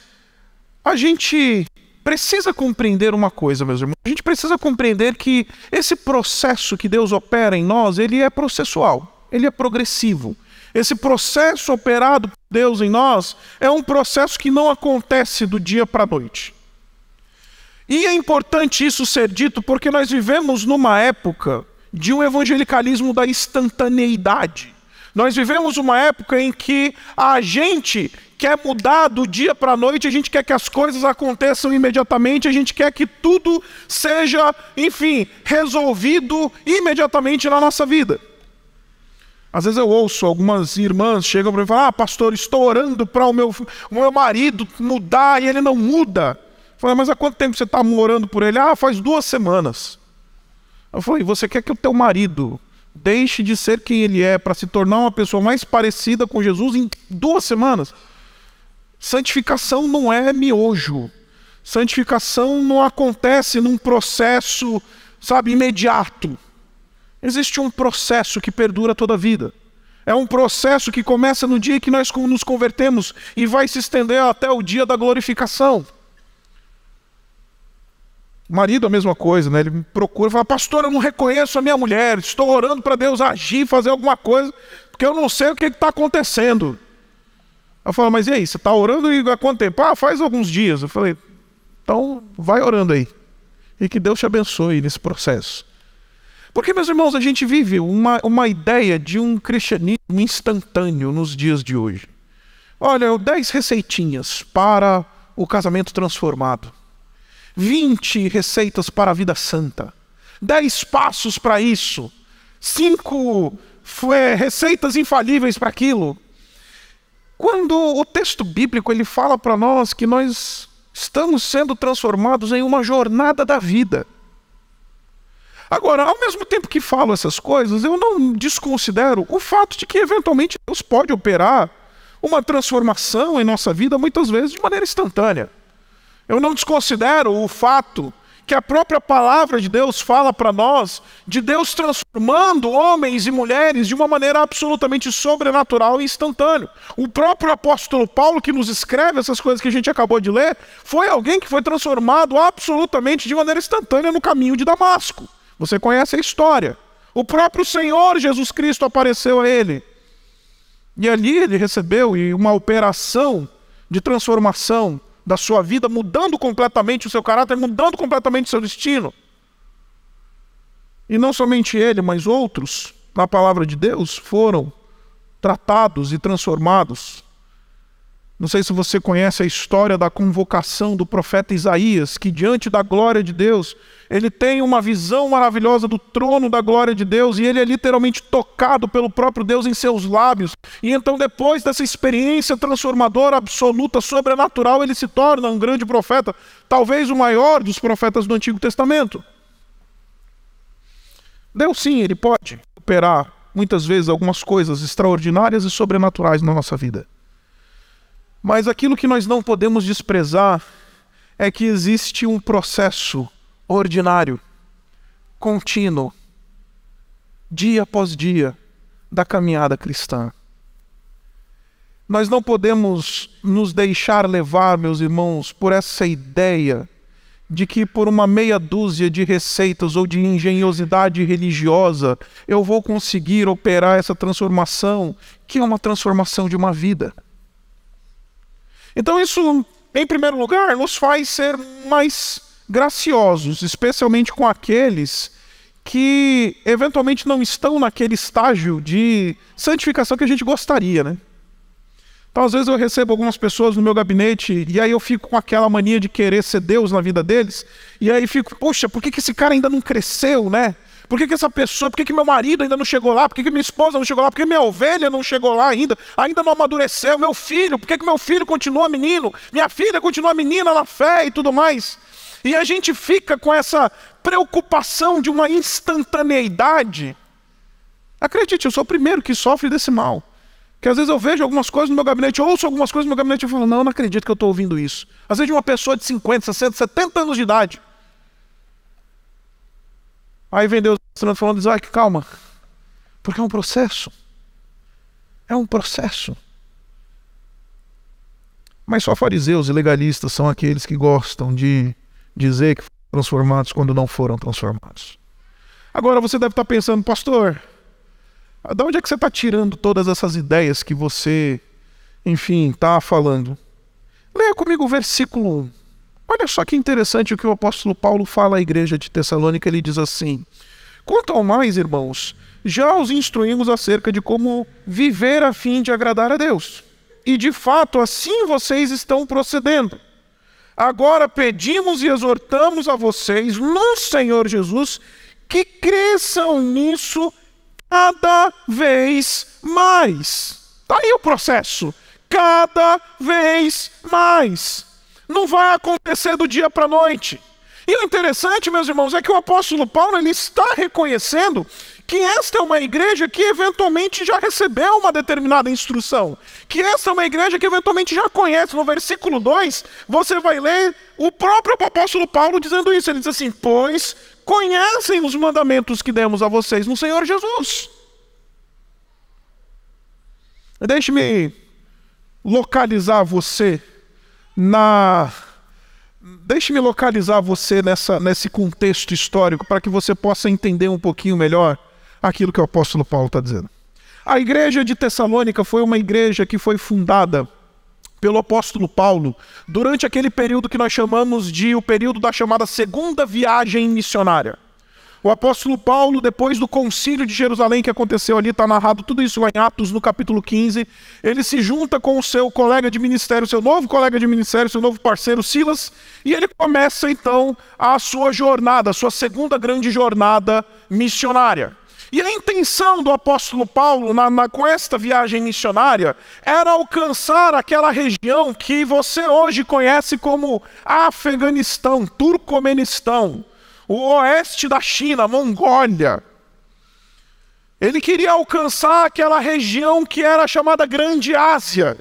a 0.85 0.97
gente 0.97 1.67
precisa 2.03 2.53
compreender 2.53 3.15
uma 3.15 3.31
coisa, 3.31 3.65
meus 3.65 3.81
irmãos. 3.81 3.97
A 4.05 4.09
gente 4.09 4.23
precisa 4.23 4.59
compreender 4.59 5.17
que 5.17 5.47
esse 5.73 5.97
processo 5.97 6.77
que 6.77 6.89
Deus 6.89 7.13
opera 7.13 7.57
em 7.57 7.65
nós, 7.65 7.99
ele 7.99 8.21
é 8.21 8.29
processual, 8.29 9.27
ele 9.33 9.47
é 9.47 9.51
progressivo. 9.51 10.37
Esse 10.75 10.95
processo 10.95 11.73
operado 11.73 12.29
por 12.29 12.37
Deus 12.51 12.81
em 12.81 12.91
nós 12.91 13.37
é 13.61 13.71
um 13.71 13.83
processo 13.83 14.39
que 14.39 14.51
não 14.51 14.69
acontece 14.69 15.47
do 15.47 15.61
dia 15.61 15.87
para 15.87 16.03
a 16.03 16.07
noite. 16.07 16.53
E 17.89 18.07
é 18.07 18.15
importante 18.15 18.85
isso 18.85 19.05
ser 19.05 19.29
dito 19.29 19.63
porque 19.63 19.91
nós 19.91 20.11
vivemos 20.11 20.65
numa 20.65 20.99
época 21.01 21.65
de 21.93 22.13
um 22.13 22.23
evangelicalismo 22.23 23.13
da 23.13 23.27
instantaneidade. 23.27 24.75
Nós 25.15 25.37
vivemos 25.37 25.77
uma 25.77 25.99
época 25.99 26.41
em 26.41 26.51
que 26.51 26.95
a 27.17 27.41
gente 27.41 28.11
quer 28.37 28.59
mudar 28.65 29.09
do 29.09 29.27
dia 29.27 29.55
para 29.55 29.73
a 29.73 29.77
noite, 29.77 30.09
a 30.09 30.11
gente 30.11 30.29
quer 30.29 30.43
que 30.43 30.53
as 30.53 30.69
coisas 30.69 31.05
aconteçam 31.05 31.73
imediatamente, 31.73 32.49
a 32.49 32.53
gente 32.53 32.75
quer 32.75 32.93
que 32.93 33.07
tudo 33.07 33.63
seja, 33.87 34.53
enfim, 34.77 35.27
resolvido 35.45 36.51
imediatamente 36.67 37.49
na 37.49 37.61
nossa 37.61 37.87
vida. 37.87 38.21
Às 39.53 39.67
vezes 39.67 39.79
eu 39.79 39.89
ouço 39.89 40.27
algumas 40.27 40.77
irmãs 40.77 41.25
chegam 41.25 41.53
para 41.53 41.61
mim 41.61 41.65
e 41.65 41.69
falam: 41.69 41.85
Ah, 41.85 41.93
pastor, 41.93 42.35
estou 42.35 42.65
orando 42.65 43.07
para 43.07 43.25
o 43.25 43.33
meu, 43.33 43.55
o 43.89 43.95
meu 43.95 44.11
marido 44.11 44.67
mudar 44.81 45.41
e 45.41 45.47
ele 45.47 45.61
não 45.61 45.77
muda. 45.77 46.37
Falei, 46.85 46.99
mas 46.99 47.09
há 47.09 47.17
quanto 47.17 47.37
tempo 47.37 47.57
você 47.57 47.65
está 47.65 47.83
morando 47.83 48.29
por 48.29 48.43
ele? 48.43 48.59
Ah, 48.59 48.77
faz 48.77 49.01
duas 49.01 49.25
semanas. 49.25 49.99
Eu 50.93 51.01
falei, 51.01 51.23
você 51.23 51.49
quer 51.49 51.63
que 51.63 51.73
o 51.73 51.75
teu 51.75 51.95
marido 51.95 52.61
deixe 52.95 53.43
de 53.43 53.57
ser 53.57 53.81
quem 53.81 54.03
ele 54.03 54.21
é 54.21 54.37
para 54.37 54.53
se 54.53 54.67
tornar 54.67 54.99
uma 54.99 55.11
pessoa 55.11 55.43
mais 55.43 55.65
parecida 55.65 56.27
com 56.27 56.43
Jesus 56.43 56.77
em 56.77 56.91
duas 57.09 57.43
semanas? 57.43 57.95
Santificação 59.01 59.89
não 59.89 60.13
é 60.13 60.31
miojo. 60.31 61.11
Santificação 61.63 62.63
não 62.63 62.83
acontece 62.83 63.63
num 63.63 63.79
processo, 63.79 64.83
sabe, 65.19 65.53
imediato. 65.53 66.37
Existe 67.23 67.61
um 67.61 67.71
processo 67.71 68.43
que 68.43 68.53
perdura 68.53 68.95
toda 68.95 69.15
a 69.15 69.17
vida. 69.17 69.55
É 70.05 70.15
um 70.15 70.27
processo 70.27 70.93
que 70.93 71.03
começa 71.03 71.47
no 71.47 71.59
dia 71.59 71.81
que 71.81 71.91
nós 71.91 72.13
nos 72.13 72.45
convertemos 72.45 73.15
e 73.35 73.47
vai 73.47 73.67
se 73.69 73.79
estender 73.79 74.21
até 74.21 74.51
o 74.51 74.61
dia 74.61 74.85
da 74.85 74.97
glorificação. 74.97 75.87
Marido, 78.49 78.87
a 78.87 78.91
mesma 78.91 79.15
coisa, 79.15 79.49
né? 79.49 79.61
Ele 79.61 79.71
me 79.71 79.83
procura 79.83 80.29
e 80.29 80.33
fala: 80.33 80.45
Pastor, 80.45 80.85
eu 80.85 80.91
não 80.91 81.01
reconheço 81.01 81.59
a 81.59 81.63
minha 81.63 81.77
mulher, 81.77 82.19
estou 82.19 82.49
orando 82.51 82.83
para 82.83 82.95
Deus 82.95 83.21
agir, 83.21 83.67
fazer 83.67 83.89
alguma 83.89 84.17
coisa, 84.17 84.53
porque 84.91 85.07
eu 85.07 85.15
não 85.15 85.29
sei 85.29 85.51
o 85.51 85.57
que 85.57 85.65
está 85.67 85.89
acontecendo. 85.89 86.79
Eu 87.85 87.93
falo: 87.93 88.11
Mas 88.11 88.27
e 88.27 88.33
aí, 88.33 88.47
você 88.47 88.57
está 88.57 88.73
orando 88.73 89.13
e 89.13 89.21
há 89.31 89.37
quanto 89.37 89.59
tempo? 89.59 89.81
Ah, 89.83 89.97
faz 89.97 90.21
alguns 90.21 90.49
dias. 90.49 90.83
Eu 90.83 90.89
falei: 90.89 91.17
Então, 91.83 92.23
vai 92.37 92.61
orando 92.61 92.93
aí. 92.93 93.09
E 93.81 93.89
que 93.89 93.99
Deus 93.99 94.19
te 94.19 94.27
abençoe 94.27 94.81
nesse 94.81 95.01
processo. 95.01 95.67
Porque, 96.53 96.73
meus 96.73 96.89
irmãos, 96.89 97.17
a 97.17 97.21
gente 97.21 97.45
vive 97.45 97.81
uma, 97.81 98.21
uma 98.23 98.47
ideia 98.47 98.99
de 98.99 99.19
um 99.19 99.39
cristianismo 99.39 99.99
instantâneo 100.21 101.11
nos 101.11 101.35
dias 101.35 101.65
de 101.65 101.77
hoje. 101.77 102.07
Olha, 102.79 103.19
10 103.19 103.51
receitinhas 103.51 104.43
para 104.43 105.05
o 105.35 105.47
casamento 105.47 105.93
transformado. 105.93 106.73
20 107.57 108.29
receitas 108.29 108.91
para 108.91 109.11
a 109.11 109.15
vida 109.15 109.35
santa, 109.35 109.93
10 110.41 110.85
passos 110.85 111.39
para 111.39 111.61
isso, 111.61 112.13
5 112.61 113.59
receitas 114.37 114.97
infalíveis 114.97 115.59
para 115.59 115.69
aquilo. 115.69 116.17
Quando 117.37 117.77
o 117.77 118.05
texto 118.05 118.45
bíblico 118.45 118.93
ele 118.93 119.05
fala 119.05 119.37
para 119.37 119.57
nós 119.57 119.93
que 119.93 120.07
nós 120.07 120.69
estamos 120.93 121.43
sendo 121.43 121.75
transformados 121.75 122.53
em 122.53 122.63
uma 122.63 122.83
jornada 122.83 123.45
da 123.45 123.59
vida. 123.59 124.07
Agora, 125.69 126.05
ao 126.05 126.21
mesmo 126.21 126.45
tempo 126.45 126.69
que 126.69 126.81
falo 126.81 127.13
essas 127.13 127.41
coisas, 127.41 127.83
eu 127.83 127.97
não 127.97 128.33
desconsidero 128.33 129.27
o 129.29 129.41
fato 129.41 129.77
de 129.77 129.87
que 129.87 129.99
eventualmente 129.99 130.57
Deus 130.65 130.81
pode 130.81 131.13
operar 131.13 131.69
uma 132.23 132.43
transformação 132.43 133.41
em 133.41 133.45
nossa 133.45 133.73
vida 133.73 133.99
muitas 133.99 134.31
vezes 134.31 134.53
de 134.53 134.63
maneira 134.63 134.85
instantânea. 134.85 135.51
Eu 136.29 136.41
não 136.41 136.55
desconsidero 136.55 137.33
o 137.33 137.49
fato 137.49 138.13
que 138.47 138.55
a 138.55 138.61
própria 138.61 139.01
palavra 139.01 139.61
de 139.61 139.69
Deus 139.69 140.01
fala 140.01 140.33
para 140.33 140.53
nós 140.53 141.03
de 141.27 141.41
Deus 141.41 141.73
transformando 141.75 142.71
homens 142.71 143.27
e 143.27 143.31
mulheres 143.31 143.89
de 143.89 143.95
uma 143.95 144.07
maneira 144.07 144.41
absolutamente 144.41 145.11
sobrenatural 145.11 146.01
e 146.01 146.05
instantânea. 146.05 146.69
O 146.97 147.09
próprio 147.09 147.53
apóstolo 147.53 148.07
Paulo, 148.07 148.43
que 148.43 148.53
nos 148.53 148.69
escreve 148.69 149.19
essas 149.19 149.41
coisas 149.41 149.61
que 149.61 149.69
a 149.69 149.73
gente 149.73 149.89
acabou 149.89 150.21
de 150.21 150.31
ler, 150.31 150.57
foi 150.83 151.09
alguém 151.09 151.41
que 151.41 151.49
foi 151.49 151.63
transformado 151.63 152.37
absolutamente 152.37 153.29
de 153.29 153.35
maneira 153.35 153.59
instantânea 153.59 154.13
no 154.13 154.21
caminho 154.21 154.57
de 154.57 154.65
Damasco. 154.65 155.27
Você 155.59 155.79
conhece 155.79 156.17
a 156.17 156.21
história. 156.21 156.77
O 157.15 157.25
próprio 157.25 157.65
Senhor 157.65 158.19
Jesus 158.19 158.51
Cristo 158.53 158.85
apareceu 158.85 159.41
a 159.41 159.49
ele. 159.49 159.83
E 160.97 161.09
ali 161.09 161.39
ele 161.39 161.57
recebeu 161.57 162.13
uma 162.37 162.53
operação 162.53 163.49
de 163.91 164.01
transformação 164.01 165.01
da 165.27 165.37
sua 165.37 165.63
vida, 165.63 165.89
mudando 165.89 166.39
completamente 166.39 167.07
o 167.07 167.11
seu 167.11 167.23
caráter, 167.23 167.57
mudando 167.57 167.97
completamente 167.97 168.47
o 168.47 168.51
seu 168.51 168.61
destino. 168.61 169.13
E 171.09 171.19
não 171.19 171.33
somente 171.33 171.77
ele, 171.77 172.03
mas 172.03 172.27
outros, 172.27 172.95
na 173.15 173.27
palavra 173.27 173.65
de 173.65 173.77
Deus, 173.77 174.17
foram 174.17 174.73
tratados 175.41 176.13
e 176.13 176.19
transformados 176.19 177.24
não 178.45 178.49
sei 178.49 178.63
se 178.63 178.75
você 178.75 179.01
conhece 179.01 179.43
a 179.43 179.47
história 179.47 179.97
da 179.97 180.11
convocação 180.11 180.95
do 180.95 181.07
profeta 181.07 181.55
Isaías, 181.55 182.19
que 182.19 182.31
diante 182.31 182.69
da 182.69 182.83
glória 182.83 183.23
de 183.23 183.33
Deus, 183.33 183.75
ele 184.11 184.31
tem 184.31 184.61
uma 184.61 184.83
visão 184.83 185.31
maravilhosa 185.31 185.89
do 185.89 185.99
trono 185.99 186.51
da 186.51 186.61
glória 186.61 186.95
de 186.95 187.07
Deus 187.07 187.39
e 187.39 187.45
ele 187.45 187.59
é 187.59 187.65
literalmente 187.65 188.23
tocado 188.23 188.87
pelo 188.87 189.09
próprio 189.09 189.47
Deus 189.47 189.65
em 189.65 189.73
seus 189.73 190.05
lábios. 190.05 190.53
E 190.83 190.93
então, 190.93 191.17
depois 191.17 191.63
dessa 191.63 191.83
experiência 191.83 192.55
transformadora, 192.55 193.39
absoluta, 193.39 193.99
sobrenatural, 194.03 194.83
ele 194.83 194.95
se 194.95 195.09
torna 195.09 195.49
um 195.49 195.59
grande 195.59 195.87
profeta, 195.87 196.37
talvez 196.69 197.09
o 197.09 197.17
maior 197.17 197.63
dos 197.63 197.79
profetas 197.79 198.27
do 198.27 198.35
Antigo 198.35 198.61
Testamento. 198.61 199.25
Deus, 201.55 201.79
sim, 201.79 202.03
ele 202.03 202.15
pode 202.15 202.61
operar 202.77 203.33
muitas 203.55 203.87
vezes 203.87 204.11
algumas 204.11 204.45
coisas 204.45 204.83
extraordinárias 204.83 205.65
e 205.65 205.71
sobrenaturais 205.71 206.43
na 206.43 206.53
nossa 206.53 206.77
vida. 206.77 207.07
Mas 208.47 208.69
aquilo 208.69 208.95
que 208.95 209.07
nós 209.07 209.27
não 209.27 209.43
podemos 209.43 209.87
desprezar 209.87 210.63
é 211.39 211.51
que 211.51 211.65
existe 211.65 212.27
um 212.27 212.39
processo 212.39 213.27
ordinário, 213.67 214.39
contínuo, 215.39 216.13
dia 217.51 217.85
após 217.85 218.15
dia, 218.15 218.55
da 219.11 219.25
caminhada 219.25 219.79
cristã. 219.79 220.31
Nós 222.07 222.29
não 222.29 222.43
podemos 222.43 223.31
nos 223.43 223.73
deixar 223.73 224.29
levar, 224.29 224.77
meus 224.77 225.01
irmãos, 225.01 225.51
por 225.51 225.73
essa 225.73 226.07
ideia 226.07 226.87
de 227.49 227.67
que 227.67 227.87
por 227.87 228.09
uma 228.09 228.27
meia 228.27 228.59
dúzia 228.59 229.09
de 229.09 229.25
receitas 229.25 229.97
ou 229.97 230.07
de 230.07 230.21
engenhosidade 230.21 231.25
religiosa 231.25 232.19
eu 232.47 232.63
vou 232.63 232.83
conseguir 232.83 233.49
operar 233.49 233.99
essa 233.99 234.15
transformação, 234.15 235.17
que 235.47 235.57
é 235.57 235.65
uma 235.65 235.79
transformação 235.79 236.47
de 236.47 236.55
uma 236.55 236.75
vida. 236.75 237.15
Então, 238.97 239.21
isso, 239.21 239.65
em 239.95 240.07
primeiro 240.07 240.39
lugar, 240.39 240.77
nos 240.77 240.97
faz 240.97 241.29
ser 241.29 241.57
mais 241.87 242.41
graciosos, 242.69 243.63
especialmente 243.63 244.33
com 244.33 244.47
aqueles 244.47 245.33
que 245.85 246.57
eventualmente 246.65 247.29
não 247.29 247.43
estão 247.43 247.79
naquele 247.79 248.15
estágio 248.15 248.81
de 248.81 249.37
santificação 249.55 250.17
que 250.17 250.25
a 250.25 250.27
gente 250.27 250.43
gostaria, 250.43 251.05
né? 251.05 251.17
Então, 252.31 252.45
às 252.45 252.53
vezes 252.53 252.67
eu 252.67 252.77
recebo 252.77 253.13
algumas 253.13 253.37
pessoas 253.37 253.77
no 253.77 253.83
meu 253.83 253.95
gabinete 253.95 254.67
e 254.69 254.81
aí 254.81 254.91
eu 254.91 254.99
fico 254.99 255.29
com 255.29 255.37
aquela 255.37 255.69
mania 255.69 256.01
de 256.01 256.09
querer 256.09 256.43
ser 256.43 256.61
Deus 256.61 256.91
na 256.91 257.01
vida 257.01 257.23
deles, 257.23 257.65
e 258.01 258.11
aí 258.11 258.27
fico, 258.27 258.57
poxa, 258.57 258.89
por 258.89 259.01
que, 259.01 259.11
que 259.11 259.21
esse 259.21 259.33
cara 259.33 259.55
ainda 259.55 259.69
não 259.69 259.81
cresceu, 259.81 260.51
né? 260.51 260.75
Por 261.09 261.19
que, 261.19 261.27
que 261.27 261.35
essa 261.35 261.51
pessoa, 261.51 261.91
por 261.91 261.97
que, 261.97 262.05
que 262.05 262.13
meu 262.13 262.25
marido 262.25 262.63
ainda 262.63 262.77
não 262.77 262.85
chegou 262.85 263.13
lá? 263.13 263.29
Por 263.29 263.35
que, 263.35 263.45
que 263.45 263.51
minha 263.51 263.61
esposa 263.61 263.99
não 263.99 264.05
chegou 264.05 264.25
lá? 264.25 264.31
Por 264.31 264.37
que 264.37 264.47
minha 264.47 264.61
ovelha 264.61 265.11
não 265.11 265.23
chegou 265.23 265.55
lá 265.55 265.69
ainda? 265.69 265.97
Ainda 266.17 266.43
não 266.43 266.53
amadureceu. 266.53 267.19
Meu 267.19 267.35
filho, 267.35 267.79
por 267.79 267.87
que, 267.87 267.99
que 267.99 268.05
meu 268.05 268.17
filho 268.17 268.47
continua 268.47 268.89
menino? 268.89 269.33
Minha 269.53 269.69
filha 269.69 270.01
continua 270.01 270.33
menina 270.33 270.73
na 270.73 270.85
fé 270.85 271.27
e 271.27 271.31
tudo 271.31 271.53
mais. 271.53 271.99
E 272.43 272.55
a 272.55 272.65
gente 272.65 272.95
fica 272.95 273.39
com 273.39 273.53
essa 273.53 273.91
preocupação 274.23 275.21
de 275.21 275.31
uma 275.31 275.49
instantaneidade. 275.49 277.17
Acredite, 278.21 278.65
eu 278.65 278.71
sou 278.71 278.83
o 278.83 278.87
primeiro 278.87 279.23
que 279.23 279.35
sofre 279.35 279.69
desse 279.69 279.91
mal. 279.91 280.23
Que 280.81 280.89
às 280.89 280.97
vezes 280.97 281.09
eu 281.09 281.19
vejo 281.19 281.43
algumas 281.43 281.71
coisas 281.71 281.89
no 281.89 281.95
meu 281.95 282.05
gabinete, 282.05 282.43
ouço 282.43 282.67
algumas 282.67 282.93
coisas 282.93 283.07
no 283.07 283.11
meu 283.11 283.17
gabinete 283.17 283.47
e 283.47 283.49
falo, 283.49 283.67
não, 283.67 283.85
não 283.85 283.91
acredito 283.91 284.25
que 284.25 284.31
eu 284.31 284.35
estou 284.35 284.49
ouvindo 284.49 284.79
isso. 284.79 285.07
Às 285.29 285.39
vezes 285.39 285.51
uma 285.51 285.63
pessoa 285.63 285.97
de 285.97 286.05
50, 286.05 286.53
60, 286.53 286.77
70 286.77 287.21
anos 287.21 287.37
de 287.37 287.43
idade. 287.43 287.81
Aí 290.55 290.69
vem 290.69 290.81
Deus 290.81 291.01
falando, 291.35 291.59
Isaac, 291.59 291.91
calma. 291.91 292.25
Porque 293.25 293.41
é 293.41 293.43
um 293.43 293.49
processo. 293.49 294.09
É 295.49 295.57
um 295.57 295.67
processo. 295.67 296.37
Mas 298.87 299.03
só 299.03 299.17
fariseus 299.17 299.69
e 299.69 299.73
legalistas 299.73 300.33
são 300.33 300.49
aqueles 300.49 300.87
que 300.87 300.97
gostam 300.97 301.53
de 301.53 301.93
dizer 302.37 302.77
que 302.77 302.83
foram 302.83 303.11
transformados 303.11 303.73
quando 303.73 303.93
não 303.93 304.07
foram 304.07 304.39
transformados. 304.39 305.19
Agora 305.93 306.21
você 306.21 306.39
deve 306.39 306.53
estar 306.53 306.65
pensando, 306.65 307.03
pastor, 307.03 307.61
de 308.77 308.85
onde 308.85 308.99
é 308.99 309.03
que 309.03 309.09
você 309.09 309.17
está 309.17 309.29
tirando 309.29 309.77
todas 309.77 310.07
essas 310.07 310.37
ideias 310.37 310.85
que 310.85 310.95
você, 310.95 311.61
enfim, 312.25 312.71
está 312.71 313.01
falando? 313.01 313.59
Leia 314.33 314.55
comigo 314.55 314.85
o 314.85 314.89
versículo 314.89 315.63
1. 315.63 315.84
Olha 316.27 316.47
só 316.47 316.65
que 316.65 316.77
interessante 316.77 317.35
o 317.35 317.37
que 317.37 317.47
o 317.47 317.53
apóstolo 317.53 317.95
Paulo 317.95 318.25
fala 318.25 318.57
à 318.57 318.61
igreja 318.61 318.99
de 318.99 319.11
Tessalônica. 319.11 319.69
Ele 319.69 319.83
diz 319.83 319.99
assim: 319.99 320.45
Quanto 321.05 321.33
ao 321.33 321.45
mais, 321.45 321.77
irmãos, 321.77 322.35
já 322.65 322.97
os 322.97 323.11
instruímos 323.11 323.69
acerca 323.69 324.11
de 324.11 324.23
como 324.23 324.67
viver 324.87 325.43
a 325.43 325.53
fim 325.53 325.83
de 325.83 325.93
agradar 325.93 326.33
a 326.33 326.37
Deus. 326.37 326.83
E 327.27 327.37
de 327.37 327.53
fato, 327.53 328.01
assim 328.01 328.47
vocês 328.47 328.91
estão 328.91 329.27
procedendo. 329.27 330.01
Agora 330.77 331.29
pedimos 331.29 332.03
e 332.03 332.09
exortamos 332.09 332.89
a 332.89 332.97
vocês, 332.97 333.57
no 333.57 333.97
Senhor 333.97 334.49
Jesus, 334.49 335.01
que 335.49 335.65
cresçam 335.65 336.61
nisso 336.61 337.33
cada 337.89 338.53
vez 338.67 339.59
mais. 339.63 340.65
Está 340.83 340.99
aí 340.99 341.13
o 341.13 341.19
processo. 341.19 341.95
Cada 342.29 343.01
vez 343.21 343.91
mais. 344.11 344.94
Não 345.29 345.47
vai 345.47 345.75
acontecer 345.75 346.37
do 346.37 346.47
dia 346.47 346.69
para 346.69 346.85
a 346.85 346.89
noite. 346.89 347.41
E 347.87 347.97
o 347.97 348.03
interessante, 348.03 348.71
meus 348.71 348.89
irmãos, 348.89 349.13
é 349.13 349.21
que 349.21 349.31
o 349.31 349.37
apóstolo 349.37 349.87
Paulo 349.87 350.17
ele 350.17 350.31
está 350.31 350.73
reconhecendo 350.75 351.67
que 352.07 352.17
esta 352.17 352.59
é 352.59 352.61
uma 352.61 352.81
igreja 352.81 353.29
que 353.29 353.43
eventualmente 353.43 354.25
já 354.25 354.39
recebeu 354.39 354.97
uma 354.97 355.13
determinada 355.13 355.71
instrução, 355.71 356.37
que 356.67 356.81
esta 356.81 357.11
é 357.11 357.13
uma 357.13 357.27
igreja 357.27 357.59
que 357.59 357.67
eventualmente 357.67 358.15
já 358.15 358.29
conhece. 358.29 358.75
No 358.75 358.85
versículo 358.85 359.39
2, 359.39 359.85
você 360.09 360.41
vai 360.41 360.61
ler 360.61 360.95
o 361.19 361.31
próprio 361.31 361.77
apóstolo 361.79 362.27
Paulo 362.27 362.59
dizendo 362.59 362.93
isso. 362.93 363.11
Ele 363.11 363.19
diz 363.19 363.29
assim: 363.29 363.51
Pois 363.51 364.17
conhecem 364.47 365.25
os 365.25 365.35
mandamentos 365.35 366.01
que 366.01 366.13
demos 366.13 366.43
a 366.43 366.49
vocês 366.49 366.87
no 366.87 366.97
Senhor 366.97 367.25
Jesus. 367.27 367.91
Deixe-me 370.81 371.55
localizar 372.43 373.25
você 373.25 373.81
na. 374.57 375.31
Deixe-me 376.47 376.81
localizar 376.81 377.41
você 377.41 377.83
nessa, 377.83 378.19
nesse 378.19 378.49
contexto 378.49 379.13
histórico 379.13 379.67
para 379.67 379.81
que 379.81 379.91
você 379.91 380.15
possa 380.15 380.49
entender 380.49 380.89
um 380.89 380.99
pouquinho 380.99 381.37
melhor 381.37 381.77
aquilo 382.23 382.53
que 382.53 382.61
o 382.61 382.65
apóstolo 382.65 383.05
Paulo 383.05 383.27
está 383.27 383.41
dizendo. 383.41 383.69
A 384.25 384.39
igreja 384.39 384.83
de 384.83 384.95
Tessalônica 384.95 385.63
foi 385.65 385.83
uma 385.83 385.99
igreja 385.99 386.47
que 386.47 386.57
foi 386.57 386.79
fundada 386.79 387.47
pelo 388.25 388.39
apóstolo 388.39 388.89
Paulo 388.89 389.37
durante 389.69 390.07
aquele 390.07 390.31
período 390.31 390.67
que 390.67 390.79
nós 390.79 390.91
chamamos 390.91 391.53
de 391.53 391.75
o 391.75 391.83
período 391.83 392.19
da 392.19 392.33
chamada 392.33 392.65
segunda 392.65 393.27
viagem 393.27 393.87
missionária. 393.87 394.59
O 395.25 395.31
apóstolo 395.31 395.79
Paulo, 395.79 396.21
depois 396.21 396.59
do 396.59 396.69
concílio 396.69 397.25
de 397.25 397.33
Jerusalém 397.33 397.83
que 397.83 397.89
aconteceu 397.89 398.37
ali, 398.37 398.51
está 398.51 398.67
narrado 398.67 399.03
tudo 399.03 399.23
isso 399.23 399.41
em 399.41 399.59
Atos, 399.59 399.91
no 399.91 399.99
capítulo 399.99 400.43
15. 400.43 400.87
Ele 401.23 401.43
se 401.43 401.63
junta 401.63 401.99
com 401.99 402.19
o 402.19 402.23
seu 402.23 402.51
colega 402.51 402.91
de 402.91 402.99
ministério, 402.99 403.47
seu 403.47 403.63
novo 403.63 403.89
colega 403.89 404.21
de 404.21 404.27
ministério, 404.27 404.69
seu 404.69 404.83
novo 404.83 405.01
parceiro 405.01 405.43
Silas, 405.43 405.91
e 406.27 406.35
ele 406.35 406.47
começa 406.47 407.11
então 407.11 407.57
a 407.79 407.99
sua 407.99 408.33
jornada, 408.33 408.91
a 408.91 408.93
sua 408.93 409.11
segunda 409.11 409.57
grande 409.57 409.91
jornada 409.91 410.63
missionária. 410.91 411.75
E 412.13 412.21
a 412.21 412.31
intenção 412.31 413.03
do 413.03 413.11
apóstolo 413.11 413.67
Paulo 413.67 414.13
na, 414.13 414.29
na, 414.29 414.47
com 414.47 414.67
esta 414.67 414.99
viagem 414.99 415.41
missionária 415.41 416.15
era 416.43 416.73
alcançar 416.73 417.55
aquela 417.55 417.91
região 417.91 418.53
que 418.53 418.85
você 418.85 419.27
hoje 419.27 419.65
conhece 419.65 420.19
como 420.19 420.63
Afeganistão, 420.85 422.07
Turcomenistão 422.07 423.43
o 423.89 424.15
oeste 424.17 424.69
da 424.69 424.81
China, 424.81 425.29
Mongólia. 425.29 426.23
Ele 427.81 428.01
queria 428.01 428.33
alcançar 428.33 429.07
aquela 429.07 429.39
região 429.41 430.07
que 430.07 430.23
era 430.23 430.47
chamada 430.47 430.87
Grande 430.87 431.35
Ásia. 431.35 431.99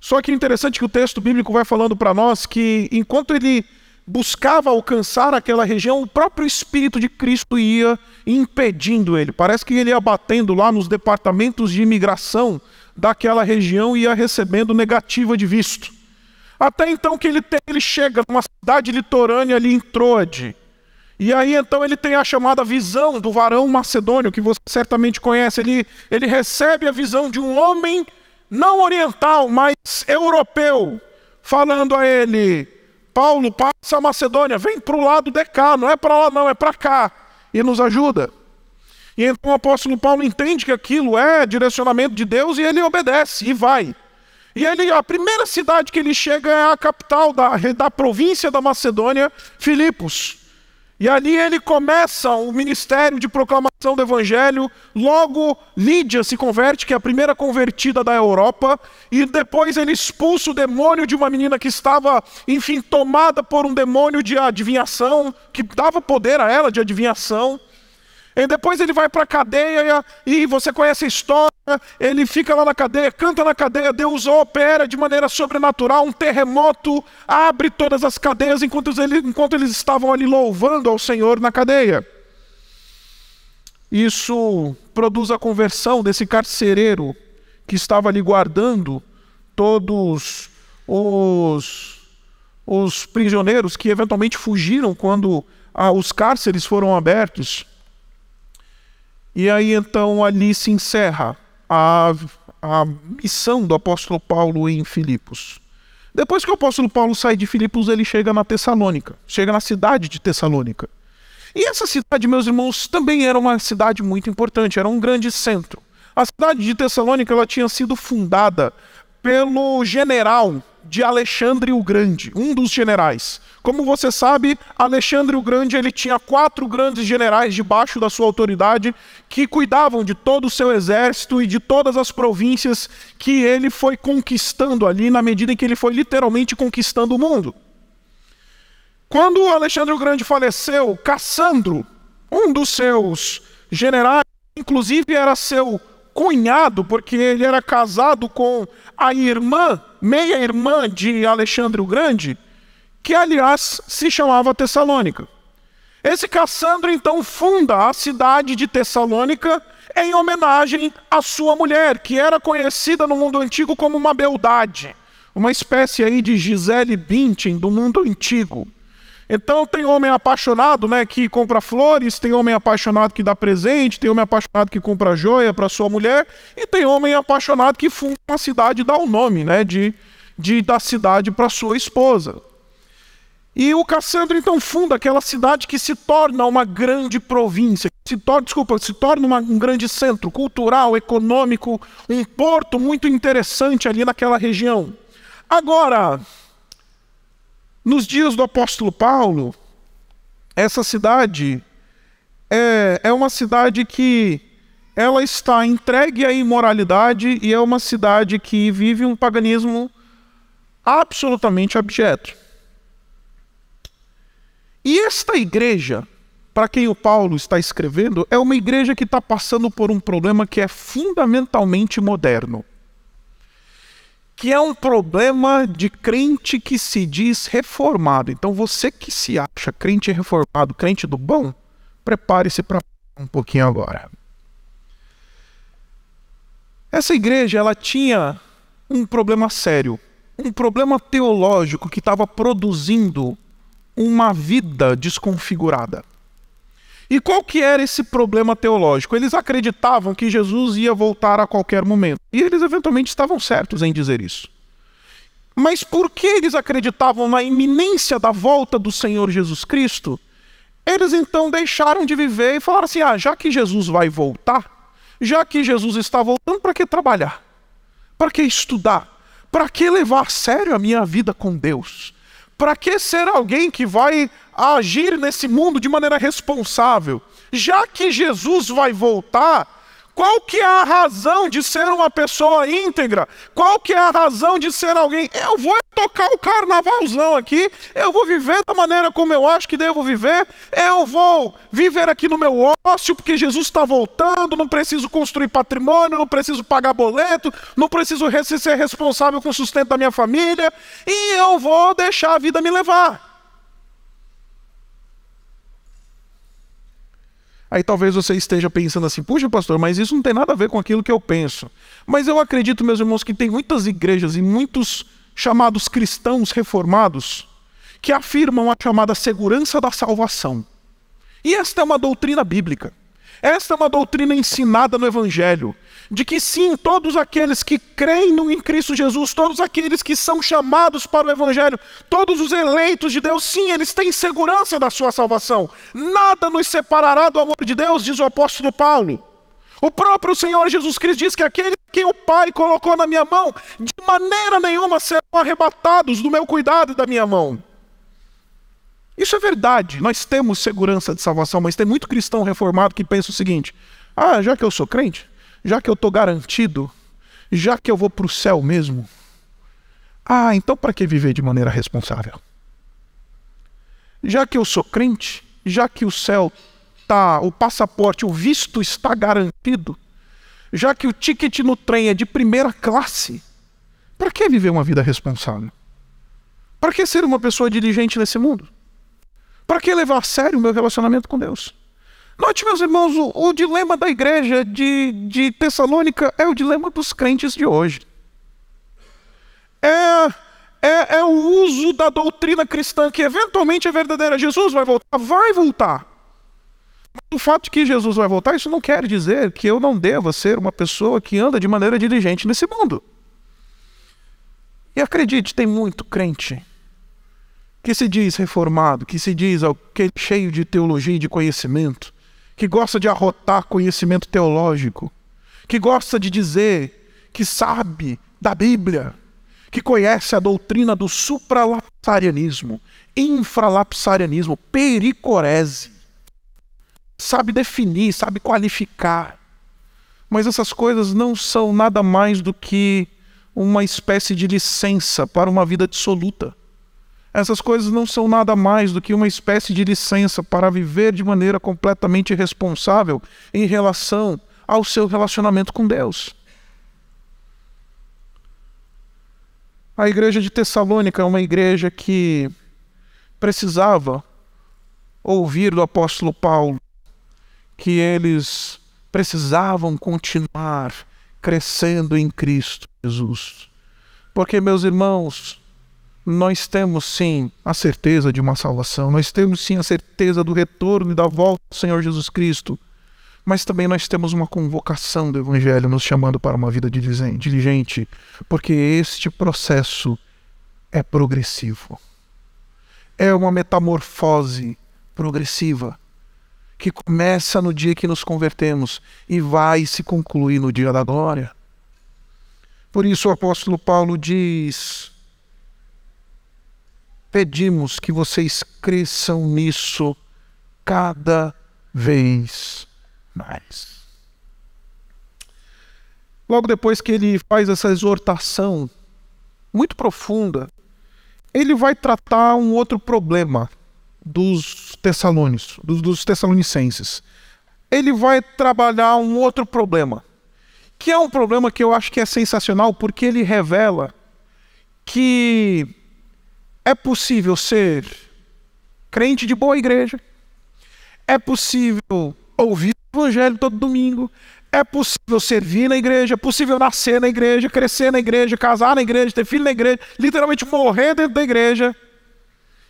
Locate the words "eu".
285.34-285.58, 287.94-288.12, 289.32-289.46, 290.72-291.04, 301.38-301.58, 311.10-311.20, 312.28-312.38, 354.64-354.70, 355.88-355.94, 357.90-357.96, 364.56-364.64, 399.66-399.78, 521.82-521.92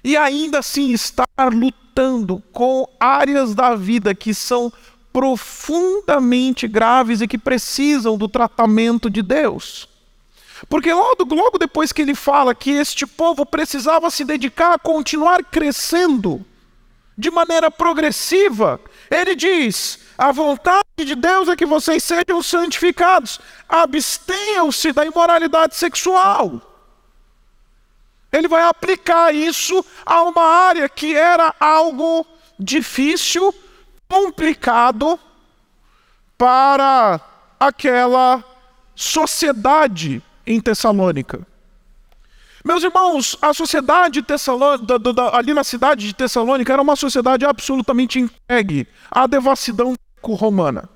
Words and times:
E 0.02 0.16
ainda 0.16 0.60
assim 0.60 0.92
estar 0.92 1.28
lutando 1.52 2.42
com 2.52 2.88
áreas 2.98 3.54
da 3.54 3.76
vida 3.76 4.14
que 4.14 4.32
são 4.32 4.72
profundamente 5.12 6.66
graves 6.66 7.20
e 7.20 7.28
que 7.28 7.38
precisam 7.38 8.16
do 8.16 8.28
tratamento 8.28 9.08
de 9.08 9.22
Deus. 9.22 9.88
Porque 10.68 10.92
logo, 10.92 11.34
logo 11.34 11.58
depois 11.58 11.92
que 11.92 12.02
ele 12.02 12.14
fala 12.14 12.54
que 12.54 12.70
este 12.70 13.06
povo 13.06 13.44
precisava 13.44 14.10
se 14.10 14.24
dedicar 14.24 14.74
a 14.74 14.78
continuar 14.78 15.42
crescendo 15.44 16.44
de 17.16 17.30
maneira 17.30 17.70
progressiva, 17.70 18.80
ele 19.10 19.34
diz: 19.36 19.98
a 20.16 20.32
vontade 20.32 20.84
de 20.98 21.14
Deus 21.14 21.48
é 21.48 21.56
que 21.56 21.66
vocês 21.66 22.02
sejam 22.02 22.42
santificados, 22.42 23.40
abstenham-se 23.68 24.92
da 24.92 25.04
imoralidade 25.04 25.76
sexual. 25.76 26.60
Ele 28.32 28.48
vai 28.48 28.62
aplicar 28.64 29.32
isso 29.32 29.84
a 30.04 30.22
uma 30.22 30.42
área 30.42 30.88
que 30.88 31.14
era 31.14 31.54
algo 31.60 32.26
difícil, 32.58 33.54
complicado 34.08 35.18
para 36.36 37.20
aquela 37.60 38.42
sociedade 38.94 40.20
em 40.46 40.60
Tessalônica. 40.60 41.46
Meus 42.64 42.82
irmãos, 42.82 43.36
a 43.42 43.52
sociedade 43.52 44.22
Tessalônica, 44.22 44.94
ali 45.32 45.52
na 45.52 45.62
cidade 45.62 46.06
de 46.06 46.14
Tessalônica 46.14 46.72
era 46.72 46.80
uma 46.80 46.96
sociedade 46.96 47.44
absolutamente 47.44 48.18
entregue 48.18 48.88
à 49.10 49.26
devassidão 49.26 49.94
romana. 50.22 50.88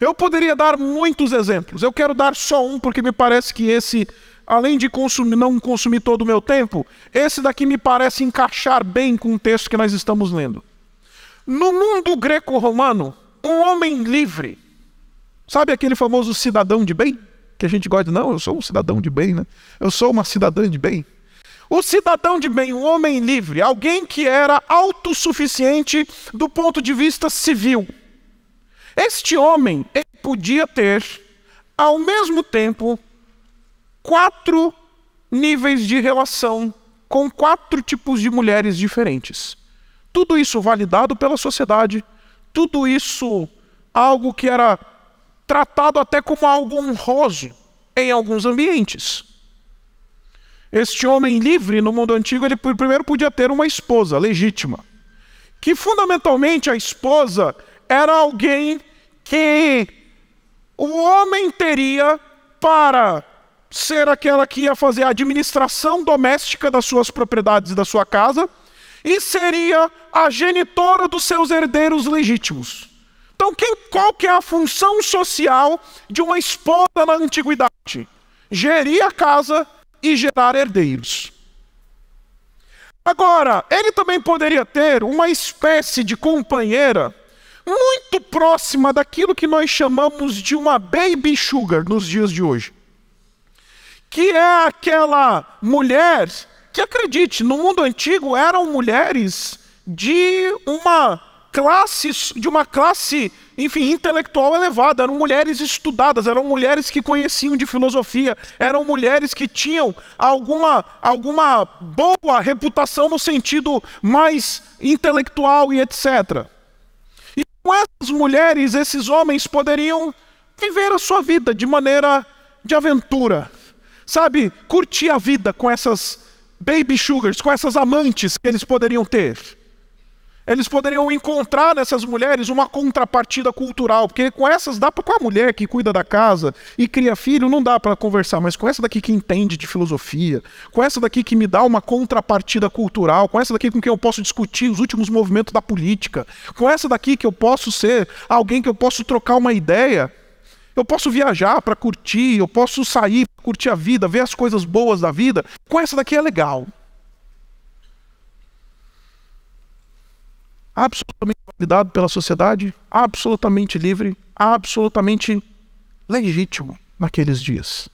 Eu 0.00 0.14
poderia 0.14 0.56
dar 0.56 0.78
muitos 0.78 1.32
exemplos. 1.32 1.82
Eu 1.82 1.92
quero 1.92 2.14
dar 2.14 2.34
só 2.34 2.66
um 2.66 2.80
porque 2.80 3.02
me 3.02 3.12
parece 3.12 3.52
que 3.52 3.68
esse, 3.68 4.08
além 4.46 4.78
de 4.78 4.88
consumir, 4.88 5.36
não 5.36 5.60
consumir 5.60 6.00
todo 6.00 6.22
o 6.22 6.26
meu 6.26 6.40
tempo, 6.40 6.86
esse 7.12 7.42
daqui 7.42 7.66
me 7.66 7.76
parece 7.76 8.24
encaixar 8.24 8.82
bem 8.82 9.18
com 9.18 9.34
o 9.34 9.38
texto 9.38 9.68
que 9.68 9.76
nós 9.76 9.92
estamos 9.92 10.32
lendo. 10.32 10.64
No 11.46 11.72
mundo 11.72 12.16
greco-romano, 12.16 13.14
um 13.44 13.60
homem 13.60 14.02
livre, 14.02 14.58
sabe 15.46 15.72
aquele 15.72 15.94
famoso 15.94 16.32
cidadão 16.32 16.82
de 16.82 16.94
bem? 16.94 17.18
Que 17.60 17.66
a 17.66 17.68
gente 17.68 17.90
gosta, 17.90 18.10
não, 18.10 18.32
eu 18.32 18.38
sou 18.38 18.56
um 18.56 18.62
cidadão 18.62 19.02
de 19.02 19.10
bem, 19.10 19.34
né? 19.34 19.46
Eu 19.78 19.90
sou 19.90 20.10
uma 20.10 20.24
cidadã 20.24 20.68
de 20.68 20.78
bem. 20.78 21.04
O 21.68 21.82
cidadão 21.82 22.40
de 22.40 22.48
bem, 22.48 22.72
um 22.72 22.82
homem 22.82 23.20
livre, 23.20 23.60
alguém 23.60 24.06
que 24.06 24.26
era 24.26 24.62
autossuficiente 24.66 26.08
do 26.32 26.48
ponto 26.48 26.80
de 26.80 26.94
vista 26.94 27.28
civil. 27.28 27.86
Este 28.96 29.36
homem 29.36 29.84
podia 30.22 30.66
ter, 30.66 31.04
ao 31.76 31.98
mesmo 31.98 32.42
tempo, 32.42 32.98
quatro 34.02 34.72
níveis 35.30 35.86
de 35.86 36.00
relação 36.00 36.72
com 37.08 37.30
quatro 37.30 37.82
tipos 37.82 38.22
de 38.22 38.30
mulheres 38.30 38.76
diferentes. 38.76 39.54
Tudo 40.12 40.38
isso 40.38 40.62
validado 40.62 41.14
pela 41.14 41.36
sociedade, 41.36 42.02
tudo 42.54 42.88
isso 42.88 43.46
algo 43.92 44.32
que 44.32 44.48
era 44.48 44.78
tratado 45.50 45.98
até 45.98 46.22
como 46.22 46.46
algo 46.46 46.76
honroso 46.76 47.50
em 47.96 48.12
alguns 48.12 48.46
ambientes. 48.46 49.24
Este 50.70 51.08
homem 51.08 51.40
livre 51.40 51.80
no 51.80 51.92
mundo 51.92 52.14
antigo, 52.14 52.46
ele 52.46 52.54
primeiro 52.54 53.02
podia 53.02 53.32
ter 53.32 53.50
uma 53.50 53.66
esposa 53.66 54.16
legítima, 54.16 54.78
que 55.60 55.74
fundamentalmente 55.74 56.70
a 56.70 56.76
esposa 56.76 57.52
era 57.88 58.12
alguém 58.12 58.80
que 59.24 59.88
o 60.78 61.02
homem 61.02 61.50
teria 61.50 62.20
para 62.60 63.24
ser 63.68 64.08
aquela 64.08 64.46
que 64.46 64.60
ia 64.60 64.76
fazer 64.76 65.02
a 65.02 65.08
administração 65.08 66.04
doméstica 66.04 66.70
das 66.70 66.84
suas 66.84 67.10
propriedades 67.10 67.72
e 67.72 67.74
da 67.74 67.84
sua 67.84 68.06
casa 68.06 68.48
e 69.02 69.20
seria 69.20 69.90
a 70.12 70.30
genitora 70.30 71.08
dos 71.08 71.24
seus 71.24 71.50
herdeiros 71.50 72.06
legítimos. 72.06 72.89
Então, 73.40 73.54
quem, 73.54 73.74
qual 73.90 74.12
que 74.12 74.26
é 74.26 74.30
a 74.30 74.42
função 74.42 75.02
social 75.02 75.80
de 76.10 76.20
uma 76.20 76.38
esposa 76.38 77.06
na 77.06 77.14
antiguidade? 77.14 78.06
Gerir 78.50 79.02
a 79.02 79.10
casa 79.10 79.66
e 80.02 80.14
gerar 80.14 80.54
herdeiros. 80.54 81.32
Agora, 83.02 83.64
ele 83.70 83.92
também 83.92 84.20
poderia 84.20 84.66
ter 84.66 85.02
uma 85.02 85.30
espécie 85.30 86.04
de 86.04 86.18
companheira 86.18 87.14
muito 87.66 88.20
próxima 88.20 88.92
daquilo 88.92 89.34
que 89.34 89.46
nós 89.46 89.70
chamamos 89.70 90.34
de 90.34 90.54
uma 90.54 90.78
baby 90.78 91.34
sugar 91.34 91.82
nos 91.84 92.06
dias 92.06 92.30
de 92.30 92.42
hoje. 92.42 92.74
Que 94.10 94.32
é 94.32 94.66
aquela 94.66 95.58
mulher 95.62 96.28
que, 96.74 96.82
acredite, 96.82 97.42
no 97.42 97.56
mundo 97.56 97.82
antigo 97.82 98.36
eram 98.36 98.70
mulheres 98.70 99.58
de 99.86 100.54
uma 100.66 101.29
classe, 101.52 102.10
de 102.36 102.48
uma 102.48 102.64
classe, 102.64 103.32
enfim, 103.56 103.90
intelectual 103.90 104.54
elevada, 104.54 105.02
eram 105.02 105.16
mulheres 105.16 105.60
estudadas, 105.60 106.26
eram 106.26 106.44
mulheres 106.44 106.90
que 106.90 107.02
conheciam 107.02 107.56
de 107.56 107.66
filosofia, 107.66 108.36
eram 108.58 108.84
mulheres 108.84 109.34
que 109.34 109.48
tinham 109.48 109.94
alguma, 110.18 110.84
alguma 111.02 111.64
boa 111.64 112.40
reputação 112.40 113.08
no 113.08 113.18
sentido 113.18 113.82
mais 114.00 114.62
intelectual 114.80 115.72
e 115.72 115.80
etc. 115.80 116.46
E 117.36 117.44
com 117.62 117.74
essas 117.74 118.10
mulheres, 118.10 118.74
esses 118.74 119.08
homens 119.08 119.46
poderiam 119.46 120.14
viver 120.58 120.92
a 120.92 120.98
sua 120.98 121.22
vida 121.22 121.54
de 121.54 121.66
maneira 121.66 122.24
de 122.64 122.74
aventura, 122.74 123.50
sabe? 124.06 124.52
Curtir 124.68 125.10
a 125.10 125.18
vida 125.18 125.52
com 125.52 125.70
essas 125.70 126.20
baby 126.60 126.98
sugars, 126.98 127.40
com 127.40 127.50
essas 127.50 127.76
amantes 127.76 128.36
que 128.36 128.46
eles 128.46 128.62
poderiam 128.62 129.04
ter. 129.04 129.59
Eles 130.46 130.66
poderiam 130.66 131.12
encontrar 131.12 131.74
nessas 131.74 132.04
mulheres 132.04 132.48
uma 132.48 132.68
contrapartida 132.68 133.52
cultural, 133.52 134.08
porque 134.08 134.30
com 134.30 134.48
essas 134.48 134.78
dá 134.78 134.90
para 134.90 135.04
com 135.04 135.12
a 135.12 135.18
mulher 135.22 135.54
que 135.54 135.66
cuida 135.66 135.92
da 135.92 136.02
casa 136.02 136.54
e 136.78 136.88
cria 136.88 137.14
filho, 137.14 137.48
não 137.48 137.62
dá 137.62 137.78
para 137.78 137.94
conversar, 137.94 138.40
mas 138.40 138.56
com 138.56 138.68
essa 138.68 138.82
daqui 138.82 139.00
que 139.00 139.12
entende 139.12 139.56
de 139.56 139.66
filosofia, 139.66 140.42
com 140.72 140.82
essa 140.82 141.00
daqui 141.00 141.22
que 141.22 141.36
me 141.36 141.46
dá 141.46 141.62
uma 141.62 141.80
contrapartida 141.80 142.70
cultural, 142.70 143.28
com 143.28 143.40
essa 143.40 143.52
daqui 143.52 143.70
com 143.70 143.80
quem 143.80 143.90
eu 143.90 143.98
posso 143.98 144.22
discutir 144.22 144.70
os 144.70 144.80
últimos 144.80 145.08
movimentos 145.08 145.52
da 145.52 145.62
política, 145.62 146.26
com 146.56 146.68
essa 146.68 146.88
daqui 146.88 147.16
que 147.16 147.26
eu 147.26 147.32
posso 147.32 147.70
ser 147.70 148.08
alguém 148.28 148.62
que 148.62 148.68
eu 148.68 148.74
posso 148.74 149.04
trocar 149.04 149.36
uma 149.36 149.52
ideia, 149.52 150.12
eu 150.74 150.84
posso 150.84 151.10
viajar 151.10 151.60
para 151.60 151.76
curtir, 151.76 152.38
eu 152.38 152.48
posso 152.48 152.84
sair 152.84 153.26
para 153.36 153.44
curtir 153.44 153.68
a 153.68 153.74
vida, 153.74 154.08
ver 154.08 154.20
as 154.20 154.34
coisas 154.34 154.64
boas 154.64 155.00
da 155.00 155.12
vida. 155.12 155.44
Com 155.68 155.78
essa 155.78 155.94
daqui 155.94 156.16
é 156.16 156.22
legal. 156.22 156.66
Absolutamente 160.74 161.38
validado 161.58 161.90
pela 161.90 162.08
sociedade, 162.08 162.74
absolutamente 162.90 163.78
livre, 163.78 164.16
absolutamente 164.34 165.42
legítimo 166.08 166.78
naqueles 166.98 167.40
dias. 167.40 167.88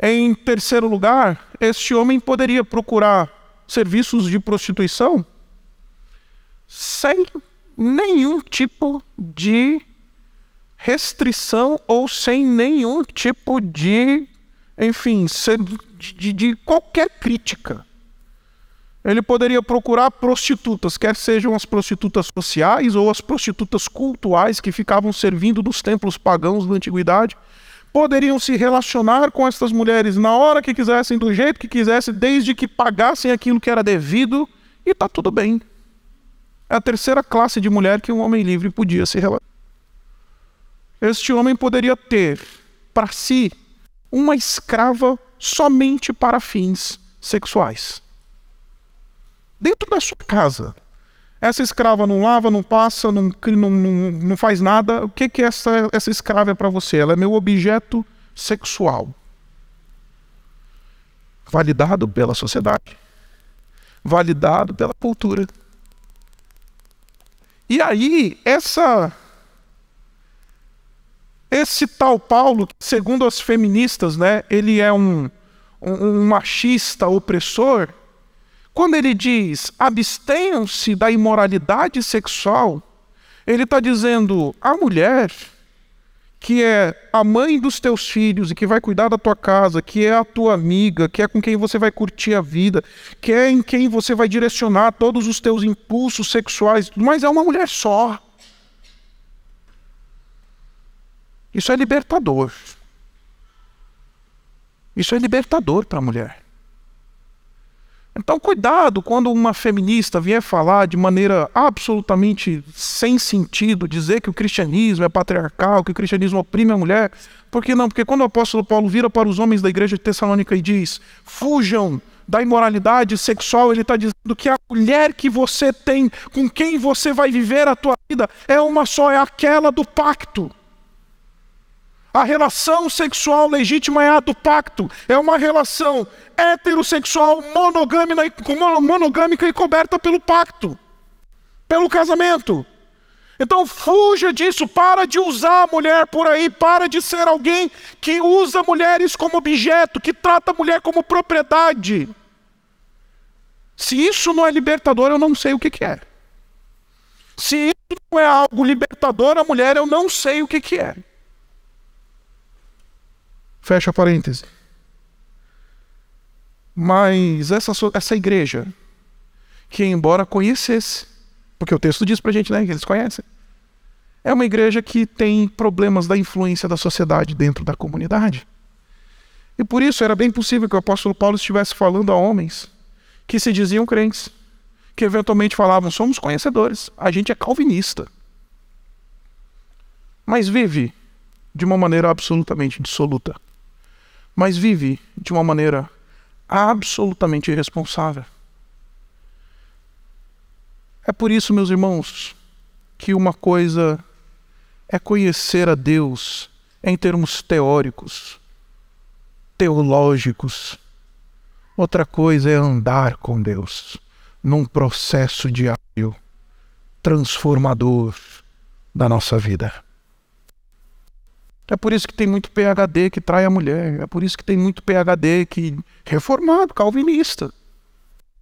Em 0.00 0.34
terceiro 0.34 0.88
lugar, 0.88 1.48
este 1.60 1.94
homem 1.94 2.18
poderia 2.18 2.64
procurar 2.64 3.30
serviços 3.68 4.28
de 4.28 4.38
prostituição 4.40 5.24
sem 6.66 7.26
nenhum 7.76 8.40
tipo 8.40 9.02
de 9.16 9.80
restrição 10.76 11.78
ou 11.86 12.08
sem 12.08 12.44
nenhum 12.44 13.04
tipo 13.04 13.60
de, 13.60 14.26
enfim, 14.76 15.26
de, 15.96 16.32
de 16.32 16.56
qualquer 16.56 17.08
crítica 17.20 17.86
ele 19.04 19.20
poderia 19.20 19.60
procurar 19.60 20.10
prostitutas, 20.10 20.96
quer 20.96 21.16
sejam 21.16 21.54
as 21.54 21.64
prostitutas 21.64 22.30
sociais 22.32 22.94
ou 22.94 23.10
as 23.10 23.20
prostitutas 23.20 23.88
cultuais 23.88 24.60
que 24.60 24.70
ficavam 24.70 25.12
servindo 25.12 25.60
dos 25.60 25.82
templos 25.82 26.16
pagãos 26.16 26.66
da 26.66 26.74
antiguidade. 26.74 27.36
Poderiam 27.92 28.38
se 28.38 28.56
relacionar 28.56 29.32
com 29.32 29.46
essas 29.46 29.72
mulheres 29.72 30.16
na 30.16 30.36
hora 30.36 30.62
que 30.62 30.72
quisessem, 30.72 31.18
do 31.18 31.34
jeito 31.34 31.58
que 31.58 31.66
quisessem, 31.66 32.14
desde 32.14 32.54
que 32.54 32.68
pagassem 32.68 33.32
aquilo 33.32 33.60
que 33.60 33.68
era 33.68 33.82
devido, 33.82 34.48
e 34.86 34.90
está 34.90 35.08
tudo 35.08 35.30
bem. 35.30 35.60
É 36.70 36.76
a 36.76 36.80
terceira 36.80 37.24
classe 37.24 37.60
de 37.60 37.68
mulher 37.68 38.00
que 38.00 38.12
um 38.12 38.20
homem 38.20 38.42
livre 38.42 38.70
podia 38.70 39.04
se 39.04 39.18
relacionar. 39.18 39.42
Este 41.00 41.32
homem 41.32 41.56
poderia 41.56 41.96
ter 41.96 42.40
para 42.94 43.08
si 43.08 43.50
uma 44.12 44.36
escrava 44.36 45.18
somente 45.38 46.12
para 46.12 46.38
fins 46.38 47.00
sexuais 47.20 48.00
dentro 49.62 49.88
da 49.88 50.00
sua 50.00 50.16
casa. 50.16 50.74
Essa 51.40 51.62
escrava 51.62 52.06
não 52.06 52.22
lava, 52.22 52.50
não 52.50 52.62
passa, 52.62 53.12
não, 53.12 53.30
não, 53.46 53.70
não, 53.70 54.10
não 54.10 54.36
faz 54.36 54.60
nada. 54.60 55.04
O 55.04 55.08
que, 55.08 55.28
que 55.28 55.42
essa, 55.42 55.88
essa 55.92 56.10
escrava 56.10 56.50
é 56.50 56.54
para 56.54 56.68
você? 56.68 56.98
Ela 56.98 57.12
é 57.12 57.16
meu 57.16 57.32
objeto 57.32 58.04
sexual. 58.34 59.14
Validado 61.48 62.08
pela 62.08 62.34
sociedade. 62.34 62.96
Validado 64.04 64.74
pela 64.74 64.94
cultura. 64.94 65.46
E 67.68 67.80
aí, 67.80 68.38
essa 68.44 69.12
esse 71.50 71.86
tal 71.86 72.18
Paulo, 72.18 72.66
segundo 72.80 73.26
as 73.26 73.38
feministas, 73.38 74.16
né, 74.16 74.42
ele 74.48 74.80
é 74.80 74.90
um, 74.90 75.30
um, 75.82 75.92
um 75.92 76.26
machista 76.26 77.06
opressor, 77.06 77.88
quando 78.74 78.94
ele 78.94 79.14
diz 79.14 79.70
abstenham-se 79.78 80.94
da 80.94 81.10
imoralidade 81.10 82.02
sexual, 82.02 82.82
ele 83.46 83.64
está 83.64 83.80
dizendo 83.80 84.54
a 84.60 84.74
mulher 84.74 85.30
que 86.42 86.62
é 86.64 87.08
a 87.12 87.22
mãe 87.22 87.60
dos 87.60 87.78
teus 87.78 88.08
filhos 88.08 88.50
e 88.50 88.54
que 88.54 88.66
vai 88.66 88.80
cuidar 88.80 89.08
da 89.08 89.16
tua 89.16 89.36
casa, 89.36 89.80
que 89.80 90.04
é 90.04 90.12
a 90.12 90.24
tua 90.24 90.54
amiga, 90.54 91.08
que 91.08 91.22
é 91.22 91.28
com 91.28 91.40
quem 91.40 91.56
você 91.56 91.78
vai 91.78 91.92
curtir 91.92 92.34
a 92.34 92.40
vida, 92.40 92.82
que 93.20 93.32
é 93.32 93.48
em 93.48 93.62
quem 93.62 93.88
você 93.88 94.12
vai 94.12 94.28
direcionar 94.28 94.90
todos 94.92 95.28
os 95.28 95.38
teus 95.38 95.62
impulsos 95.62 96.28
sexuais, 96.32 96.90
mas 96.96 97.22
é 97.22 97.28
uma 97.28 97.44
mulher 97.44 97.68
só. 97.68 98.20
Isso 101.54 101.70
é 101.70 101.76
libertador. 101.76 102.52
Isso 104.96 105.14
é 105.14 105.18
libertador 105.18 105.86
para 105.86 105.98
a 105.98 106.02
mulher. 106.02 106.41
Então, 108.14 108.38
cuidado 108.38 109.00
quando 109.00 109.32
uma 109.32 109.54
feminista 109.54 110.20
vier 110.20 110.42
falar 110.42 110.86
de 110.86 110.98
maneira 110.98 111.50
absolutamente 111.54 112.62
sem 112.74 113.18
sentido, 113.18 113.88
dizer 113.88 114.20
que 114.20 114.28
o 114.28 114.34
cristianismo 114.34 115.04
é 115.04 115.08
patriarcal, 115.08 115.82
que 115.82 115.92
o 115.92 115.94
cristianismo 115.94 116.38
oprime 116.38 116.72
a 116.72 116.76
mulher. 116.76 117.10
Por 117.50 117.64
que 117.64 117.74
não? 117.74 117.88
Porque 117.88 118.04
quando 118.04 118.20
o 118.20 118.24
apóstolo 118.24 118.62
Paulo 118.62 118.86
vira 118.88 119.08
para 119.08 119.28
os 119.28 119.38
homens 119.38 119.62
da 119.62 119.68
igreja 119.70 119.96
de 119.96 120.02
Tessalônica 120.02 120.54
e 120.54 120.60
diz: 120.60 121.00
fujam 121.24 122.00
da 122.28 122.42
imoralidade 122.42 123.16
sexual, 123.16 123.72
ele 123.72 123.80
está 123.80 123.96
dizendo 123.96 124.36
que 124.36 124.48
a 124.48 124.56
mulher 124.70 125.14
que 125.14 125.28
você 125.28 125.72
tem, 125.72 126.10
com 126.32 126.48
quem 126.48 126.78
você 126.78 127.12
vai 127.12 127.30
viver 127.30 127.66
a 127.66 127.74
tua 127.74 127.96
vida, 128.08 128.28
é 128.46 128.60
uma 128.60 128.86
só, 128.86 129.10
é 129.10 129.18
aquela 129.18 129.72
do 129.72 129.84
pacto. 129.84 130.50
A 132.12 132.24
relação 132.24 132.90
sexual 132.90 133.48
legítima 133.48 134.04
é 134.04 134.10
a 134.10 134.20
do 134.20 134.34
pacto. 134.34 134.90
É 135.08 135.16
uma 135.16 135.38
relação 135.38 136.06
heterossexual 136.36 137.42
monogâmica, 137.54 139.48
e 139.48 139.52
coberta 139.52 139.98
pelo 139.98 140.20
pacto, 140.20 140.78
pelo 141.66 141.88
casamento. 141.88 142.66
Então 143.40 143.66
fuja 143.66 144.30
disso, 144.32 144.68
para 144.68 145.06
de 145.06 145.18
usar 145.18 145.62
a 145.62 145.66
mulher 145.66 146.06
por 146.06 146.26
aí, 146.26 146.50
para 146.50 146.86
de 146.86 147.00
ser 147.00 147.26
alguém 147.26 147.70
que 148.00 148.20
usa 148.20 148.62
mulheres 148.62 149.16
como 149.16 149.38
objeto, 149.38 150.00
que 150.00 150.12
trata 150.12 150.50
a 150.50 150.54
mulher 150.54 150.82
como 150.82 151.02
propriedade. 151.02 152.08
Se 153.74 153.96
isso 153.96 154.34
não 154.34 154.46
é 154.46 154.50
libertador, 154.50 155.10
eu 155.10 155.18
não 155.18 155.34
sei 155.34 155.54
o 155.54 155.58
que, 155.58 155.70
que 155.70 155.84
é. 155.84 155.98
Se 157.36 157.56
isso 157.56 158.02
não 158.12 158.20
é 158.20 158.26
algo 158.26 158.64
libertador 158.64 159.38
a 159.38 159.44
mulher, 159.44 159.76
eu 159.76 159.86
não 159.86 160.08
sei 160.10 160.42
o 160.42 160.46
que, 160.46 160.60
que 160.60 160.78
é. 160.78 160.94
Fecha 163.62 163.92
parêntese. 163.92 164.44
Mas 166.74 167.50
essa, 167.52 167.72
essa 167.94 168.16
igreja, 168.16 168.66
que 169.70 169.84
embora 169.84 170.26
conhecesse, 170.26 171.06
porque 171.58 171.74
o 171.74 171.78
texto 171.78 172.04
diz 172.04 172.20
pra 172.20 172.32
gente, 172.32 172.50
né, 172.50 172.64
que 172.64 172.72
eles 172.72 172.84
conhecem, 172.84 173.24
é 174.24 174.32
uma 174.32 174.44
igreja 174.44 174.82
que 174.82 175.06
tem 175.06 175.46
problemas 175.48 176.06
da 176.06 176.16
influência 176.16 176.68
da 176.68 176.76
sociedade 176.76 177.34
dentro 177.34 177.64
da 177.64 177.74
comunidade. 177.74 178.46
E 179.58 179.64
por 179.64 179.80
isso 179.80 180.02
era 180.02 180.16
bem 180.16 180.30
possível 180.30 180.68
que 180.68 180.74
o 180.74 180.78
apóstolo 180.78 181.14
Paulo 181.14 181.36
estivesse 181.36 181.74
falando 181.74 182.10
a 182.10 182.16
homens 182.16 182.70
que 183.26 183.38
se 183.38 183.52
diziam 183.52 183.86
crentes, 183.86 184.28
que 184.96 185.04
eventualmente 185.04 185.54
falavam: 185.54 185.90
somos 185.90 186.18
conhecedores, 186.18 186.90
a 186.96 187.10
gente 187.10 187.30
é 187.30 187.34
calvinista. 187.34 188.08
Mas 190.24 190.48
vive 190.48 190.92
de 191.54 191.64
uma 191.64 191.76
maneira 191.76 192.10
absolutamente 192.10 192.82
dissoluta. 192.82 193.34
Mas 194.34 194.56
vive 194.56 194.98
de 195.16 195.32
uma 195.32 195.44
maneira 195.44 195.88
absolutamente 196.48 197.50
irresponsável. 197.50 198.24
É 201.06 201.12
por 201.12 201.30
isso, 201.30 201.52
meus 201.52 201.70
irmãos, 201.70 202.36
que 202.96 203.14
uma 203.14 203.32
coisa 203.32 203.98
é 204.88 204.98
conhecer 204.98 205.68
a 205.68 205.74
Deus 205.74 206.48
em 206.82 206.96
termos 206.96 207.42
teóricos, 207.42 208.38
teológicos. 209.58 210.78
Outra 211.76 212.04
coisa 212.04 212.50
é 212.50 212.54
andar 212.54 213.16
com 213.16 213.40
Deus 213.42 213.96
num 214.42 214.64
processo 214.64 215.50
diário 215.50 216.14
transformador 217.02 218.14
da 218.94 219.08
nossa 219.08 219.38
vida. 219.38 219.72
É 221.72 221.76
por 221.76 221.90
isso 221.90 222.06
que 222.06 222.12
tem 222.12 222.26
muito 222.26 222.50
PhD 222.50 223.08
que 223.08 223.18
trai 223.18 223.46
a 223.46 223.50
mulher. 223.50 224.02
É 224.02 224.06
por 224.06 224.22
isso 224.22 224.36
que 224.36 224.44
tem 224.44 224.58
muito 224.58 224.82
PhD 224.82 225.46
que 225.46 225.74
reformado, 226.04 226.74
calvinista, 226.74 227.50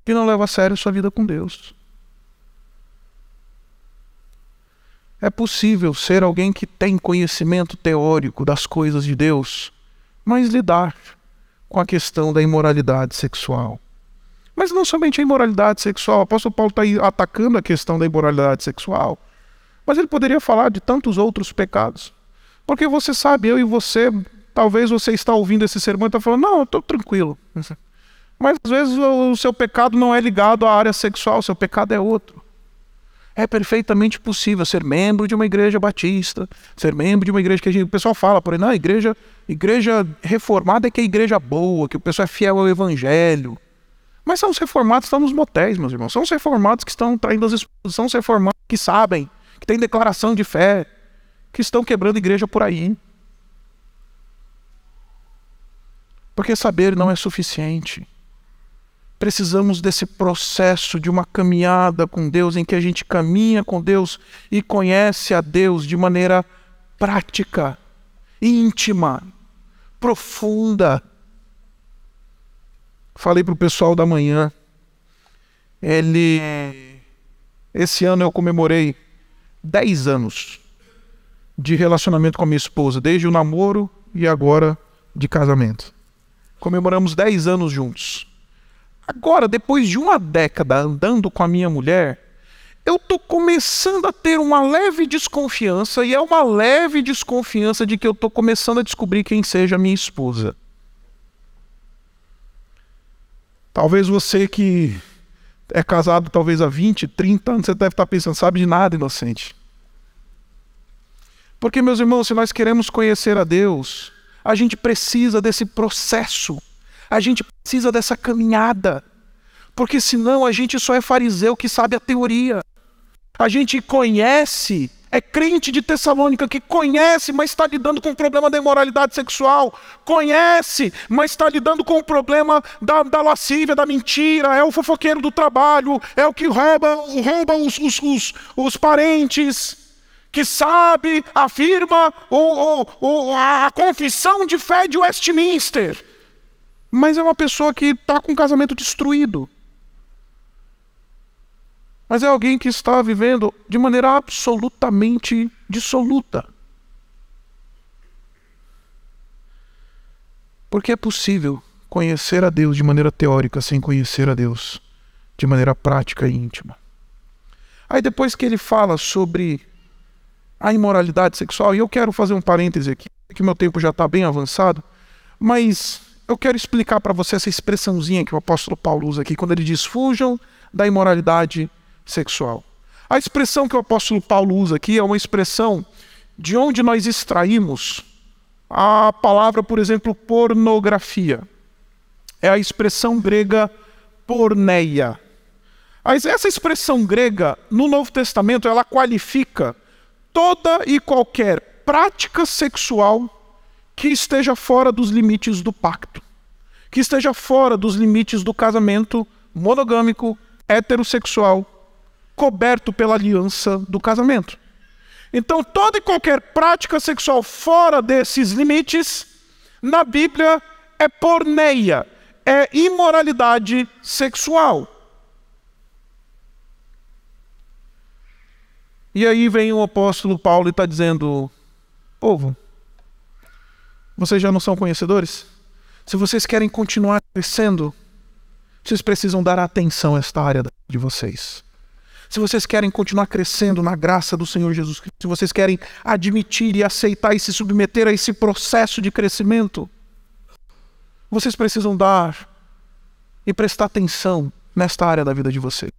que 0.05 0.13
não 0.13 0.27
leva 0.27 0.43
a 0.43 0.49
sério 0.49 0.77
sua 0.77 0.91
vida 0.91 1.13
com 1.13 1.25
Deus. 1.25 1.73
É 5.21 5.31
possível 5.31 5.95
ser 5.95 6.25
alguém 6.25 6.53
que 6.53 6.67
tem 6.67 6.99
conhecimento 6.99 7.77
teórico 7.77 8.45
das 8.45 8.67
coisas 8.67 9.05
de 9.05 9.15
Deus, 9.15 9.73
mas 10.25 10.49
lidar 10.49 10.97
com 11.69 11.79
a 11.79 11.87
questão 11.87 12.33
da 12.33 12.43
imoralidade 12.43 13.15
sexual. 13.15 13.79
Mas 14.57 14.73
não 14.73 14.85
somente 14.85 15.21
a 15.21 15.23
imoralidade 15.23 15.81
sexual, 15.81 16.19
o 16.19 16.23
apóstolo 16.23 16.53
Paulo 16.53 16.73
está 16.77 17.07
atacando 17.07 17.59
a 17.59 17.63
questão 17.63 17.97
da 17.97 18.07
imoralidade 18.07 18.65
sexual, 18.65 19.17
mas 19.87 19.99
ele 19.99 20.09
poderia 20.09 20.41
falar 20.41 20.69
de 20.69 20.81
tantos 20.81 21.17
outros 21.17 21.53
pecados. 21.53 22.13
Porque 22.71 22.87
você 22.87 23.13
sabe, 23.13 23.49
eu 23.49 23.59
e 23.59 23.65
você, 23.65 24.13
talvez 24.55 24.91
você 24.91 25.11
está 25.11 25.35
ouvindo 25.35 25.65
esse 25.65 25.81
sermão 25.81 26.07
e 26.07 26.09
está 26.09 26.21
falando, 26.21 26.43
não, 26.43 26.59
eu 26.59 26.63
estou 26.63 26.81
tranquilo. 26.81 27.37
Mas 28.39 28.59
às 28.63 28.71
vezes 28.71 28.97
o 28.97 29.35
seu 29.35 29.53
pecado 29.53 29.99
não 29.99 30.15
é 30.15 30.21
ligado 30.21 30.65
à 30.65 30.73
área 30.73 30.93
sexual, 30.93 31.41
o 31.41 31.43
seu 31.43 31.57
pecado 31.57 31.91
é 31.91 31.99
outro. 31.99 32.41
É 33.35 33.45
perfeitamente 33.45 34.21
possível 34.21 34.65
ser 34.65 34.85
membro 34.85 35.27
de 35.27 35.35
uma 35.35 35.45
igreja 35.45 35.81
batista, 35.81 36.49
ser 36.77 36.95
membro 36.95 37.25
de 37.25 37.33
uma 37.33 37.41
igreja 37.41 37.61
que 37.61 37.69
a 37.69 37.73
gente, 37.73 37.83
o 37.83 37.89
pessoal 37.89 38.15
fala 38.15 38.41
por 38.41 38.53
aí, 38.53 38.61
não, 38.61 38.73
igreja, 38.73 39.17
igreja 39.49 40.07
reformada 40.23 40.87
é 40.87 40.93
que 40.93 41.01
é 41.01 41.05
igreja 41.05 41.41
boa, 41.41 41.89
que 41.89 41.97
o 41.97 42.01
pessoal 42.01 42.23
é 42.23 42.29
fiel 42.29 42.57
ao 42.57 42.69
evangelho. 42.69 43.59
Mas 44.25 44.39
são 44.39 44.49
os 44.49 44.59
reformados 44.59 45.07
que 45.07 45.09
estão 45.09 45.19
nos 45.19 45.33
motéis, 45.33 45.77
meus 45.77 45.93
irmãos. 45.93 46.13
São 46.13 46.23
os 46.23 46.31
reformados 46.31 46.85
que 46.85 46.93
estão 46.93 47.19
traindo 47.19 47.45
as 47.45 47.53
esposas, 47.53 47.97
são 47.97 48.05
os 48.05 48.13
reformados 48.13 48.61
que 48.69 48.77
sabem, 48.77 49.29
que 49.59 49.67
têm 49.67 49.77
declaração 49.77 50.37
de 50.37 50.45
fé, 50.45 50.87
que 51.53 51.61
estão 51.61 51.85
quebrando 51.85 52.19
igreja 52.19 52.47
por 52.47 52.63
aí. 52.63 52.97
Porque 56.35 56.55
saber 56.57 56.97
não 56.97 57.11
é 57.11 57.17
suficiente. 57.17 58.07
Precisamos 59.19 59.83
desse 59.83 60.07
processo 60.07 60.99
de 60.99 61.11
uma 61.11 61.27
caminhada 61.27 62.07
com 62.07 62.31
Deus, 62.31 62.57
em 62.57 62.65
que 62.65 62.75
a 62.75 62.81
gente 62.81 63.05
caminha 63.05 63.63
com 63.63 63.81
Deus 63.81 64.19
e 64.51 64.63
conhece 64.63 65.35
a 65.35 65.43
Deus 65.43 65.87
de 65.87 65.97
maneira 65.97 66.45
prática, 66.99 67.77
íntima, 68.41 69.23
profunda. 69.99 71.03
Falei 73.15 73.45
para 73.45 73.53
o 73.53 73.57
pessoal 73.57 73.95
da 73.95 74.07
manhã, 74.07 74.51
ele. 75.83 76.41
Esse 77.75 78.05
ano 78.05 78.25
eu 78.25 78.33
comemorei 78.33 78.97
10 79.63 80.07
anos 80.07 80.60
de 81.57 81.75
relacionamento 81.75 82.39
com 82.39 82.45
a 82.45 82.47
minha 82.47 82.57
esposa, 82.57 83.01
desde 83.01 83.27
o 83.27 83.31
namoro 83.31 83.89
e 84.15 84.27
agora 84.27 84.77
de 85.15 85.29
casamento. 85.29 85.93
Comemoramos 86.59 87.15
10 87.15 87.47
anos 87.47 87.73
juntos. 87.73 88.27
Agora, 89.07 89.49
depois 89.49 89.89
de 89.89 89.99
uma 89.99 90.19
década 90.19 90.77
andando 90.77 91.31
com 91.31 91.43
a 91.43 91.49
minha 91.49 91.69
mulher, 91.69 92.31
eu 92.85 92.97
estou 92.97 93.19
começando 93.19 94.07
a 94.07 94.13
ter 94.13 94.39
uma 94.39 94.63
leve 94.63 95.07
desconfiança, 95.07 96.05
e 96.05 96.15
é 96.15 96.21
uma 96.21 96.43
leve 96.43 97.03
desconfiança 97.03 97.87
de 97.87 97.99
que 97.99 98.07
eu 98.07 98.13
estou 98.13 98.31
começando 98.31 98.79
a 98.79 98.83
descobrir 98.83 99.25
quem 99.25 99.43
seja 99.43 99.77
minha 99.77 99.95
esposa. 99.95 100.57
Talvez 103.73 104.09
você 104.09 104.49
que 104.49 104.99
é 105.73 105.83
casado 105.83 106.29
talvez 106.31 106.61
há 106.61 106.69
20, 106.69 107.07
30 107.09 107.53
anos, 107.53 107.67
você 107.67 107.75
deve 107.75 107.93
estar 107.93 108.07
pensando, 108.07 108.35
sabe 108.35 108.61
de 108.61 108.67
nada, 108.67 108.97
inocente. 108.97 109.55
Porque, 111.61 111.83
meus 111.83 112.01
irmãos, 112.01 112.27
se 112.27 112.35
nós 112.35 112.51
queremos 112.51 112.91
conhecer 112.91 113.37
a 113.37 113.45
Deus, 113.45 114.11
a 114.43 114.55
gente 114.55 114.77
precisa 114.77 115.41
desse 115.41 115.65
processo 115.65 116.61
a 117.11 117.19
gente 117.19 117.43
precisa 117.43 117.91
dessa 117.91 118.17
caminhada. 118.17 119.03
Porque 119.75 120.01
senão 120.01 120.47
a 120.47 120.53
gente 120.53 120.79
só 120.79 120.95
é 120.95 121.01
fariseu 121.01 121.57
que 121.57 121.69
sabe 121.69 121.97
a 121.97 122.01
teoria. 122.01 122.63
A 123.37 123.49
gente 123.49 123.81
conhece, 123.81 124.91
é 125.11 125.21
crente 125.21 125.73
de 125.73 125.83
Tessalônica 125.83 126.47
que 126.47 126.61
conhece, 126.61 127.33
mas 127.33 127.51
está 127.51 127.67
lidando 127.67 128.01
com 128.01 128.11
o 128.11 128.15
problema 128.15 128.49
da 128.49 128.59
imoralidade 128.59 129.15
sexual. 129.15 129.75
Conhece, 130.05 130.93
mas 131.09 131.33
está 131.33 131.49
lidando 131.49 131.83
com 131.83 131.99
o 131.99 132.05
problema 132.05 132.63
da, 132.81 133.03
da 133.03 133.23
lascívia, 133.23 133.75
da 133.75 133.87
mentira. 133.87 134.55
É 134.55 134.63
o 134.63 134.71
fofoqueiro 134.71 135.21
do 135.21 135.33
trabalho, 135.33 136.01
é 136.15 136.27
o 136.27 136.35
que 136.35 136.47
rouba, 136.47 136.95
rouba 136.95 137.57
os, 137.57 137.79
os, 137.79 138.01
os, 138.03 138.35
os 138.55 138.77
parentes 138.77 139.80
que 140.33 140.45
sabe, 140.45 141.25
afirma 141.35 142.13
o, 142.31 142.37
o, 142.37 142.87
o, 143.01 143.35
a 143.35 143.71
confissão 143.75 144.47
de 144.47 144.59
fé 144.59 144.87
de 144.87 144.97
Westminster 144.97 146.05
mas 146.91 147.17
é 147.17 147.23
uma 147.23 147.35
pessoa 147.35 147.73
que 147.73 147.87
está 147.87 148.21
com 148.21 148.33
o 148.33 148.37
casamento 148.37 148.75
destruído. 148.75 149.49
Mas 152.09 152.25
é 152.25 152.27
alguém 152.27 152.59
que 152.59 152.69
está 152.69 153.01
vivendo 153.01 153.55
de 153.69 153.79
maneira 153.79 154.17
absolutamente 154.17 155.51
dissoluta. 155.69 156.45
Porque 160.69 160.91
é 160.91 160.97
possível 160.97 161.63
conhecer 161.89 162.45
a 162.45 162.51
Deus 162.51 162.77
de 162.77 162.83
maneira 162.83 163.13
teórica 163.13 163.61
sem 163.61 163.81
conhecer 163.81 164.29
a 164.29 164.35
Deus 164.35 164.83
de 165.37 165.47
maneira 165.47 165.75
prática 165.75 166.27
e 166.27 166.35
íntima. 166.35 166.77
Aí 167.89 168.03
depois 168.03 168.35
que 168.35 168.45
ele 168.45 168.59
fala 168.59 168.97
sobre 168.97 169.61
a 170.61 170.73
imoralidade 170.75 171.39
sexual, 171.39 171.75
e 171.75 171.79
eu 171.79 171.89
quero 171.89 172.13
fazer 172.13 172.35
um 172.35 172.43
parêntese 172.43 172.91
aqui, 172.91 173.09
que 173.35 173.43
meu 173.43 173.55
tempo 173.55 173.81
já 173.81 173.89
está 173.89 174.07
bem 174.07 174.25
avançado, 174.25 174.85
mas 175.39 176.03
eu 176.29 176.37
quero 176.37 176.57
explicar 176.57 177.01
para 177.01 177.15
você 177.15 177.37
essa 177.37 177.49
expressãozinha 177.49 178.25
que 178.25 178.35
o 178.35 178.39
apóstolo 178.39 178.77
Paulo 178.77 179.09
usa 179.09 179.23
aqui, 179.23 179.35
quando 179.35 179.53
ele 179.53 179.65
diz: 179.65 179.85
fujam 179.85 180.39
da 180.73 180.87
imoralidade 180.87 181.69
sexual. 182.05 182.63
A 183.09 183.19
expressão 183.19 183.67
que 183.67 183.75
o 183.75 183.81
apóstolo 183.81 184.21
Paulo 184.21 184.55
usa 184.55 184.77
aqui 184.77 184.99
é 184.99 185.03
uma 185.03 185.17
expressão 185.17 185.85
de 186.39 186.57
onde 186.57 186.83
nós 186.83 187.07
extraímos 187.07 188.05
a 188.69 189.13
palavra, 189.13 189.63
por 189.63 189.81
exemplo, 189.81 190.15
pornografia. 190.15 191.43
É 192.41 192.49
a 192.49 192.59
expressão 192.59 193.19
grega 193.19 193.69
porneia. 194.27 195.19
Mas 196.05 196.25
essa 196.25 196.47
expressão 196.47 197.05
grega, 197.05 197.59
no 197.71 197.89
Novo 197.89 198.13
Testamento, 198.13 198.69
ela 198.69 198.85
qualifica 198.85 199.75
toda 200.33 200.81
e 200.87 200.99
qualquer 201.01 201.61
prática 201.85 202.47
sexual 202.47 203.29
que 203.95 204.09
esteja 204.09 204.57
fora 204.57 204.91
dos 204.91 205.11
limites 205.11 205.61
do 205.61 205.73
pacto, 205.73 206.23
que 206.91 207.01
esteja 207.01 207.35
fora 207.35 207.77
dos 207.77 207.95
limites 207.97 208.43
do 208.43 208.55
casamento 208.55 209.27
monogâmico, 209.55 210.39
heterossexual, 210.69 211.67
coberto 212.35 212.93
pela 212.93 213.15
aliança 213.15 213.79
do 213.89 214.01
casamento. 214.01 214.59
Então, 215.33 215.63
toda 215.63 215.99
e 215.99 216.01
qualquer 216.01 216.41
prática 216.41 216.99
sexual 216.99 217.43
fora 217.43 218.01
desses 218.01 218.53
limites, 218.53 219.27
na 219.83 220.03
Bíblia, 220.03 220.63
é 220.99 221.09
porneia, 221.09 222.07
é 222.45 222.69
imoralidade 222.73 223.89
sexual. 224.03 225.00
E 229.15 229.27
aí 229.27 229.49
vem 229.49 229.73
o 229.73 229.83
apóstolo 229.83 230.39
Paulo 230.39 230.69
e 230.69 230.71
está 230.71 230.87
dizendo: 230.87 231.51
povo, 232.21 232.57
vocês 234.17 234.41
já 234.41 234.53
não 234.53 234.61
são 234.61 234.77
conhecedores? 234.77 235.47
Se 236.07 236.17
vocês 236.17 236.47
querem 236.47 236.69
continuar 236.69 237.21
crescendo, 237.35 237.95
vocês 238.85 239.03
precisam 239.03 239.43
dar 239.43 239.59
atenção 239.59 240.17
a 240.17 240.19
esta 240.19 240.41
área 240.41 240.63
de 240.89 240.99
vocês. 240.99 241.65
Se 242.29 242.39
vocês 242.39 242.65
querem 242.65 242.91
continuar 242.91 243.27
crescendo 243.27 243.83
na 243.83 243.97
graça 243.97 244.37
do 244.37 244.47
Senhor 244.47 244.73
Jesus 244.73 245.01
Cristo, 245.01 245.17
se 245.21 245.27
vocês 245.27 245.51
querem 245.53 245.79
admitir 246.05 246.77
e 246.77 246.85
aceitar 246.85 247.35
e 247.35 247.41
se 247.41 247.53
submeter 247.53 248.07
a 248.07 248.13
esse 248.13 248.33
processo 248.33 249.03
de 249.03 249.11
crescimento, 249.11 249.91
vocês 251.29 251.57
precisam 251.57 251.97
dar 251.97 252.49
e 253.45 253.53
prestar 253.53 253.87
atenção 253.87 254.53
nesta 254.77 255.07
área 255.07 255.25
da 255.25 255.33
vida 255.33 255.51
de 255.51 255.59
vocês. 255.59 255.91